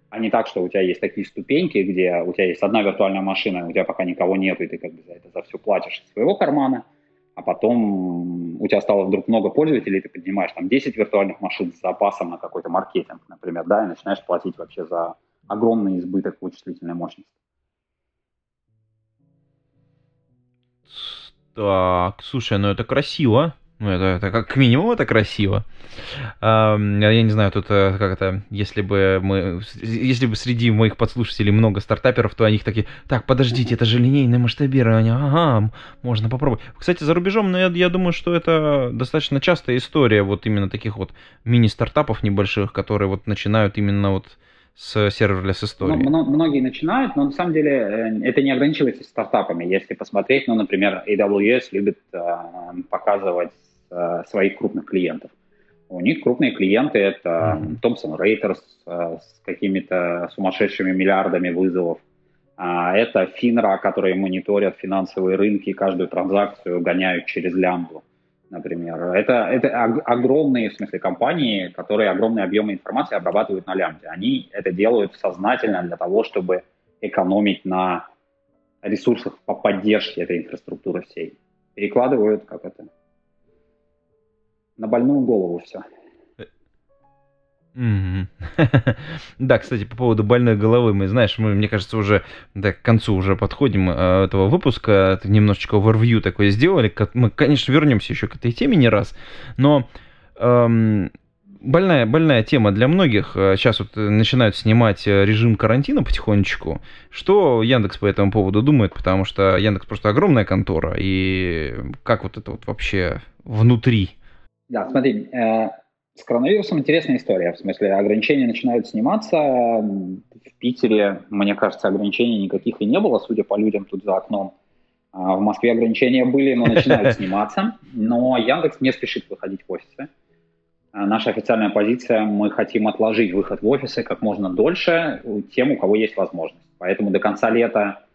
а 0.10 0.20
не 0.20 0.30
так, 0.30 0.48
что 0.48 0.64
у 0.64 0.70
тебя 0.70 0.82
есть 0.82 1.02
такие 1.02 1.26
ступеньки, 1.26 1.78
где 1.80 2.22
у 2.26 2.34
тебя 2.34 2.46
есть 2.46 2.64
одна 2.64 2.82
виртуальная 2.82 3.22
машина, 3.22 3.68
у 3.68 3.72
тебя 3.72 3.84
пока 3.84 4.04
никого 4.04 4.36
нету, 4.36 4.64
и 4.64 4.68
ты 4.68 4.78
как 4.78 4.94
бы 4.94 5.04
за 5.04 5.14
это 5.14 5.30
за 5.30 5.42
все 5.44 5.58
платишь 5.58 6.02
из 6.06 6.14
своего 6.14 6.36
кармана, 6.36 6.86
а 7.36 7.42
потом 7.42 8.62
у 8.62 8.68
тебя 8.68 8.82
стало 8.82 9.06
вдруг 9.06 9.28
много 9.28 9.50
пользователей, 9.50 10.02
ты 10.02 10.10
поднимаешь 10.10 10.52
там 10.54 10.70
10 10.70 10.96
виртуальных 10.98 11.42
машин 11.42 11.74
с 11.74 11.82
запасом 11.82 12.30
на 12.30 12.38
какой-то 12.38 12.70
маркетинг, 12.70 13.22
например, 13.28 13.66
да, 13.66 13.84
и 13.84 13.88
начинаешь 13.88 14.24
платить 14.26 14.58
вообще 14.58 14.86
за 14.86 15.16
огромный 15.48 16.00
избыток 16.00 16.38
вычислительной 16.42 16.94
мощности. 16.94 17.32
Так, 21.54 22.22
слушай, 22.22 22.58
ну 22.60 22.70
это 22.70 22.84
красиво. 22.84 23.56
Ну, 23.80 23.90
это, 23.92 24.06
это 24.06 24.32
как 24.32 24.56
минимум 24.56 24.92
это 24.92 25.06
красиво. 25.06 25.64
Я 26.42 26.78
не 26.78 27.30
знаю, 27.30 27.52
тут 27.52 27.66
э, 27.70 27.96
как 27.98 28.12
это, 28.14 28.42
если 28.50 28.82
бы 28.82 29.20
мы, 29.22 29.62
если 29.82 30.26
бы 30.26 30.36
среди 30.36 30.72
моих 30.72 30.98
подслушателей 30.98 31.52
много 31.52 31.80
стартаперов, 31.80 32.34
то 32.34 32.46
они 32.46 32.58
такие, 32.58 32.88
так, 33.08 33.26
подождите, 33.26 33.76
это 33.76 33.86
же 33.86 34.00
линейное 34.00 34.40
масштабирование, 34.40 35.14
ага, 35.14 35.72
можно 36.02 36.30
попробовать. 36.30 36.64
Кстати, 36.78 37.04
за 37.04 37.14
рубежом, 37.14 37.52
но 37.52 37.58
ну, 37.58 37.58
я, 37.58 37.68
я 37.68 37.90
думаю, 37.90 38.14
что 38.14 38.34
это 38.34 38.90
достаточно 38.94 39.40
частая 39.42 39.78
история 39.78 40.24
вот 40.24 40.46
именно 40.46 40.70
таких 40.70 40.98
вот 40.98 41.12
мини-стартапов 41.46 42.24
небольших, 42.24 42.74
которые 42.74 43.08
вот 43.08 43.28
начинают 43.28 43.78
именно 43.78 44.12
вот 44.12 44.38
с 44.76 45.10
serverless 45.10 45.64
истории? 45.64 46.04
Ну, 46.04 46.26
многие 46.26 46.62
начинают, 46.62 47.16
но 47.16 47.26
на 47.26 47.32
самом 47.32 47.54
деле 47.54 47.72
э, 47.72 48.20
это 48.24 48.42
не 48.42 48.52
ограничивается 48.52 49.04
стартапами. 49.04 49.66
Если 49.66 49.96
посмотреть, 49.96 50.48
ну, 50.48 50.54
например, 50.54 51.04
AWS 51.08 51.70
любит 51.72 51.98
э, 52.14 52.20
показывать 52.90 53.50
э, 53.90 54.24
своих 54.28 54.58
крупных 54.58 54.86
клиентов. 54.86 55.32
У 55.90 56.02
них 56.02 56.22
крупные 56.22 56.52
клиенты 56.52 57.00
это 57.00 57.62
Thomson 57.82 58.18
Reuters 58.18 58.60
э, 58.86 59.18
с 59.22 59.42
какими-то 59.46 60.30
сумасшедшими 60.34 60.92
миллиардами 60.92 61.50
вызовов. 61.50 62.00
А 62.58 62.98
это 62.98 63.28
Финра, 63.28 63.78
которые 63.78 64.16
мониторят 64.16 64.78
финансовые 64.78 65.38
рынки, 65.38 65.74
каждую 65.74 66.10
транзакцию 66.10 66.82
гоняют 66.82 67.28
через 67.28 67.54
лямбду, 67.54 68.04
например. 68.50 69.14
Это, 69.14 69.48
это 69.52 69.84
огромные, 69.84 70.72
в 70.72 70.74
смысле, 70.74 71.00
компании, 71.00 71.68
которые 71.68 72.10
огромные 72.10 72.44
объемы 72.44 72.74
информации 72.74 73.16
обрабатывают 73.16 73.68
на 73.68 73.76
лямбде. 73.76 74.08
Они 74.08 74.50
это 74.52 74.72
делают 74.72 75.16
сознательно 75.16 75.84
для 75.84 75.98
того, 75.98 76.24
чтобы 76.24 76.64
экономить 77.00 77.64
на 77.64 78.08
ресурсах 78.82 79.38
по 79.46 79.54
поддержке 79.54 80.24
этой 80.24 80.40
инфраструктуры 80.40 81.04
всей. 81.04 81.38
Перекладывают, 81.76 82.46
как 82.46 82.66
это, 82.66 82.88
На 84.78 84.88
больную 84.88 85.22
голову 85.22 85.60
все. 85.60 85.82
Да, 89.40 89.60
кстати, 89.60 89.86
по 89.86 89.96
поводу 89.96 90.24
больной 90.24 90.56
головы, 90.56 90.94
мы, 90.94 91.08
знаешь, 91.08 91.38
мы, 91.38 91.54
мне 91.54 91.68
кажется, 91.68 91.98
уже 91.98 92.24
да, 92.56 92.74
к 92.74 92.82
концу 92.82 93.14
уже 93.14 93.36
подходим 93.36 93.90
э, 93.90 94.26
этого 94.26 94.48
выпуска, 94.48 95.20
немножечко 95.24 95.78
овервью 95.78 96.22
такое 96.22 96.50
сделали. 96.50 96.94
Мы, 97.14 97.30
конечно, 97.30 97.72
вернемся 97.72 98.14
еще 98.14 98.28
к 98.28 98.36
этой 98.36 98.52
теме 98.52 98.78
не 98.78 98.90
раз, 98.90 99.16
но 99.58 99.88
эм, 100.40 101.12
больная, 101.62 102.08
больная 102.08 102.42
тема 102.42 102.72
для 102.72 102.88
многих. 102.88 103.32
Сейчас 103.34 103.80
вот 103.80 103.96
начинают 103.96 104.56
снимать 104.56 105.06
режим 105.06 105.56
карантина 105.56 106.04
потихонечку. 106.04 106.82
Что 107.12 107.62
Яндекс 107.62 107.98
по 107.98 108.08
этому 108.08 108.32
поводу 108.32 108.64
думает? 108.64 108.94
Потому 108.94 109.24
что 109.24 109.56
Яндекс 109.56 109.86
просто 109.86 110.10
огромная 110.10 110.46
контора. 110.46 110.96
И 110.98 111.76
как 112.02 112.24
вот 112.24 112.38
это 112.38 112.52
вот 112.52 112.66
вообще 112.66 113.22
внутри? 113.44 114.17
Да, 114.70 114.90
смотри, 114.90 115.30
э, 115.32 115.70
с 116.16 116.24
коронавирусом 116.24 116.80
интересная 116.80 117.18
история. 117.18 117.54
В 117.54 117.58
смысле, 117.58 117.94
ограничения 117.94 118.48
начинают 118.48 118.88
сниматься. 118.88 119.38
В 119.38 120.58
Питере, 120.60 121.22
мне 121.30 121.56
кажется, 121.56 121.88
ограничений 121.88 122.44
никаких 122.44 122.82
и 122.82 122.86
не 122.86 123.00
было, 123.00 123.20
судя 123.20 123.44
по 123.44 123.58
людям 123.58 123.86
тут 123.86 124.04
за 124.04 124.18
окном. 124.18 124.56
А 125.12 125.36
в 125.36 125.42
Москве 125.42 125.72
ограничения 125.72 126.26
были, 126.26 126.54
но 126.54 126.66
начинают 126.66 127.14
сниматься. 127.18 127.78
Но 127.94 128.38
Яндекс 128.38 128.82
не 128.82 128.92
спешит 128.92 129.30
выходить 129.30 129.62
в 129.68 129.72
офисы. 129.72 130.10
А 130.92 131.06
наша 131.06 131.30
официальная 131.30 131.70
позиция, 131.70 132.22
мы 132.22 132.50
хотим 132.50 132.88
отложить 132.88 133.32
выход 133.32 133.62
в 133.62 133.68
офисы 133.68 134.02
как 134.02 134.22
можно 134.22 134.50
дольше 134.50 135.22
тем, 135.54 135.72
у 135.72 135.78
кого 135.78 135.96
есть 135.96 136.18
возможность. 136.18 136.66
Поэтому 136.80 137.12
до 137.12 137.20
конца 137.20 137.52
лета 137.52 138.07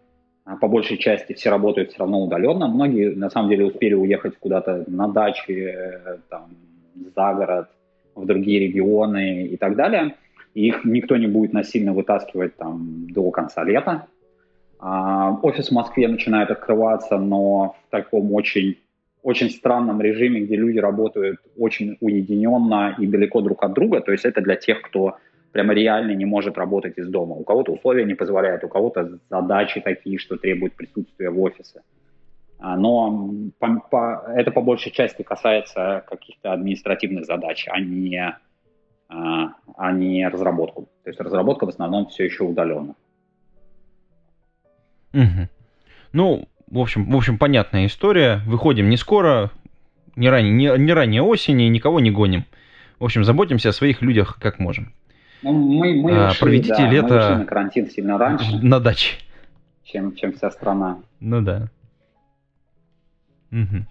по 0.61 0.68
большей 0.68 0.99
части 0.99 1.34
все 1.34 1.51
работают 1.51 1.90
все 1.90 2.01
равно 2.01 2.22
удаленно. 2.22 2.66
Многие, 2.66 3.14
на 3.14 3.30
самом 3.30 3.51
деле, 3.51 3.66
успели 3.66 3.95
уехать 3.95 4.36
куда-то 4.38 4.84
на 4.86 5.09
дачи, 5.09 5.53
э, 5.53 6.18
там, 6.28 6.51
за 7.14 7.34
город, 7.34 7.68
в 8.14 8.26
другие 8.26 8.61
регионы 8.61 9.47
и 9.47 9.57
так 9.57 9.76
далее. 9.76 10.16
И 10.55 10.66
их 10.66 10.84
никто 10.84 11.16
не 11.16 11.26
будет 11.26 11.53
насильно 11.53 11.93
вытаскивать 11.93 12.57
там 12.57 13.07
до 13.11 13.30
конца 13.30 13.64
лета. 13.64 14.07
А, 14.78 15.38
офис 15.43 15.68
в 15.68 15.72
Москве 15.72 16.09
начинает 16.09 16.51
открываться, 16.51 17.16
но 17.16 17.76
в 17.86 17.90
таком 17.90 18.32
очень, 18.34 18.78
очень 19.22 19.49
странном 19.49 20.03
режиме, 20.03 20.40
где 20.40 20.57
люди 20.57 20.78
работают 20.78 21.38
очень 21.57 21.97
уединенно 22.01 22.95
и 22.99 23.07
далеко 23.07 23.40
друг 23.40 23.62
от 23.62 23.72
друга. 23.72 24.01
То 24.01 24.12
есть 24.12 24.24
это 24.24 24.40
для 24.40 24.57
тех, 24.57 24.82
кто 24.82 25.16
прямо 25.53 25.74
реально 25.74 26.12
не 26.12 26.24
может 26.24 26.59
работать 26.59 26.98
из 26.98 27.09
дома. 27.09 27.34
У 27.34 27.44
кого-то 27.44 27.72
условия 27.72 28.05
не 28.05 28.14
позволяют, 28.14 28.64
у 28.64 28.68
кого-то 28.68 29.18
задачи 29.30 29.80
такие, 29.80 30.18
что 30.18 30.36
требуют 30.36 30.74
присутствия 30.74 31.30
в 31.30 31.40
офисе. 31.40 31.82
А, 32.59 32.76
но 32.76 33.30
по, 33.59 33.80
по, 33.90 34.24
это 34.34 34.50
по 34.50 34.62
большей 34.62 34.92
части 34.92 35.22
касается 35.22 36.05
каких-то 36.09 36.53
административных 36.53 37.24
задач, 37.24 37.66
а 37.68 37.80
не, 37.80 38.36
а, 39.09 39.55
а 39.76 39.92
не 39.92 40.26
разработку. 40.28 40.88
То 41.05 41.11
есть 41.11 41.20
разработка 41.20 41.66
в 41.66 41.68
основном 41.68 42.07
все 42.07 42.24
еще 42.24 42.44
удаленно. 42.44 42.94
Угу. 45.12 45.48
Ну, 46.12 46.48
в 46.70 46.78
общем, 46.78 47.11
в 47.11 47.16
общем, 47.16 47.36
понятная 47.36 47.86
история. 47.86 48.40
Выходим 48.46 48.88
не 48.88 48.96
скоро, 48.96 49.50
не 50.16 50.30
ранее, 50.30 50.53
не, 50.53 50.78
не 50.78 50.92
ранее 50.92 51.22
осени, 51.22 51.64
никого 51.64 52.00
не 52.00 52.11
гоним. 52.11 52.44
В 52.98 53.05
общем, 53.05 53.24
заботимся 53.24 53.70
о 53.70 53.72
своих 53.72 54.00
людях 54.00 54.38
как 54.40 54.61
можем. 54.61 54.92
Ну, 55.43 55.53
мы, 55.53 55.95
мы 55.95 56.12
а, 56.12 56.30
ушли, 56.30 56.40
проведите 56.40 56.76
да, 56.76 56.90
лето 56.90 57.09
мы 57.09 57.18
ушли 57.18 57.34
на 57.36 57.45
карантин 57.45 57.90
сильно 57.90 58.18
раньше. 58.18 58.57
На 58.62 58.80
даче. 58.80 59.16
Чем, 59.84 60.14
чем 60.14 60.32
вся 60.32 60.51
страна. 60.51 60.99
Ну 61.20 61.43
да. 61.43 61.68
Угу. 63.51 63.84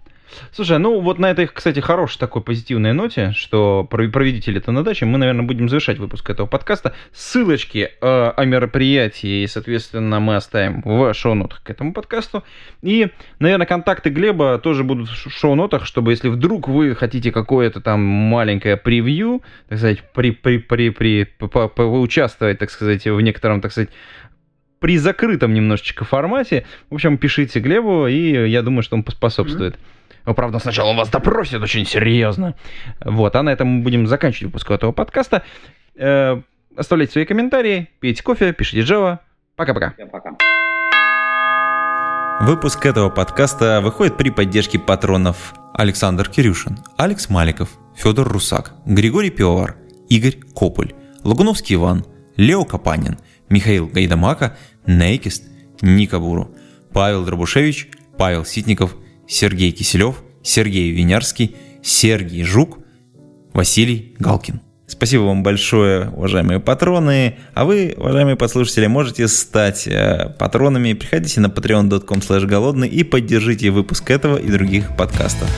Слушай, 0.52 0.78
ну 0.78 1.00
вот 1.00 1.18
на 1.18 1.30
этой, 1.30 1.46
кстати, 1.46 1.80
хорошей 1.80 2.18
такой 2.18 2.42
позитивной 2.42 2.92
ноте, 2.92 3.32
что 3.32 3.84
проведите 3.84 4.50
лето 4.50 4.72
на 4.72 4.82
даче, 4.84 5.04
мы, 5.04 5.18
наверное, 5.18 5.44
будем 5.44 5.68
завершать 5.68 5.98
выпуск 5.98 6.28
этого 6.30 6.46
подкаста. 6.46 6.94
Ссылочки 7.12 7.90
э, 8.00 8.32
о 8.36 8.44
мероприятии, 8.44 9.46
соответственно, 9.46 10.20
мы 10.20 10.36
оставим 10.36 10.82
в 10.84 11.12
шоу-нотах 11.14 11.62
к 11.62 11.70
этому 11.70 11.92
подкасту. 11.92 12.44
И, 12.82 13.08
наверное, 13.38 13.66
контакты 13.66 14.10
Глеба 14.10 14.58
тоже 14.58 14.84
будут 14.84 15.08
в 15.08 15.30
шоу-нотах, 15.30 15.86
чтобы 15.86 16.12
если 16.12 16.28
вдруг 16.28 16.68
вы 16.68 16.94
хотите 16.94 17.32
какое-то 17.32 17.80
там 17.80 18.00
маленькое 18.00 18.76
превью, 18.76 19.42
так 19.68 19.78
сказать, 19.78 20.02
при, 20.12 20.30
при, 20.30 20.58
при, 20.58 20.90
при, 20.90 21.24
по, 21.24 21.68
по, 21.68 21.82
участвовать, 21.82 22.58
так 22.58 22.70
сказать, 22.70 23.04
в 23.06 23.20
некотором, 23.20 23.60
так 23.60 23.72
сказать, 23.72 23.90
при 24.82 24.98
закрытом 24.98 25.54
немножечко 25.54 26.04
формате. 26.04 26.66
В 26.90 26.94
общем, 26.94 27.16
пишите 27.16 27.60
Глебу, 27.60 28.08
и 28.08 28.50
я 28.50 28.62
думаю, 28.62 28.82
что 28.82 28.96
он 28.96 29.04
поспособствует. 29.04 29.74
Mm-hmm. 29.74 30.01
Ну, 30.24 30.34
правда, 30.34 30.58
сначала 30.58 30.90
он 30.90 30.96
вас 30.96 31.08
допросит 31.08 31.60
очень 31.60 31.84
серьезно. 31.84 32.54
Вот, 33.04 33.34
а 33.34 33.42
на 33.42 33.50
этом 33.50 33.68
мы 33.68 33.82
будем 33.82 34.06
заканчивать 34.06 34.44
выпуск 34.46 34.70
этого 34.70 34.92
подкаста. 34.92 35.42
Э, 35.96 36.40
оставляйте 36.76 37.12
свои 37.12 37.24
комментарии, 37.24 37.90
пейте 38.00 38.22
кофе, 38.22 38.52
пишите 38.52 38.80
Java. 38.82 39.18
Пока-пока. 39.56 39.94
Пока. 40.10 40.36
Выпуск 42.40 42.84
этого 42.86 43.08
подкаста 43.08 43.80
выходит 43.80 44.16
при 44.16 44.30
поддержке 44.30 44.78
патронов 44.78 45.54
Александр 45.74 46.28
Кирюшин, 46.28 46.78
Алекс 46.96 47.28
Маликов, 47.28 47.68
Федор 47.94 48.28
Русак, 48.28 48.74
Григорий 48.84 49.30
Пивовар, 49.30 49.76
Игорь 50.08 50.38
Кополь, 50.54 50.92
Лагуновский 51.22 51.76
Иван, 51.76 52.04
Лео 52.36 52.64
Капанин, 52.64 53.18
Михаил 53.48 53.86
Гайдамака, 53.86 54.56
Нейкист, 54.86 55.44
Никабуру, 55.82 56.54
Павел 56.92 57.24
Дробушевич, 57.24 57.88
Павел 58.18 58.44
Ситников, 58.44 58.96
Сергей 59.32 59.72
Киселев, 59.72 60.22
Сергей 60.42 60.90
Винярский, 60.90 61.56
Сергей 61.82 62.44
Жук, 62.44 62.78
Василий 63.54 64.14
Галкин. 64.18 64.60
Спасибо 64.86 65.22
вам 65.22 65.42
большое, 65.42 66.10
уважаемые 66.10 66.60
патроны. 66.60 67.38
А 67.54 67.64
вы, 67.64 67.94
уважаемые 67.96 68.36
подслушатели, 68.36 68.86
можете 68.88 69.26
стать 69.28 69.86
э, 69.86 70.34
патронами. 70.38 70.92
Приходите 70.92 71.40
на 71.40 71.46
patreon.com 71.46 72.46
голодный 72.46 72.88
и 72.88 73.04
поддержите 73.04 73.70
выпуск 73.70 74.10
этого 74.10 74.36
и 74.36 74.50
других 74.50 74.94
подкастов. 74.98 75.48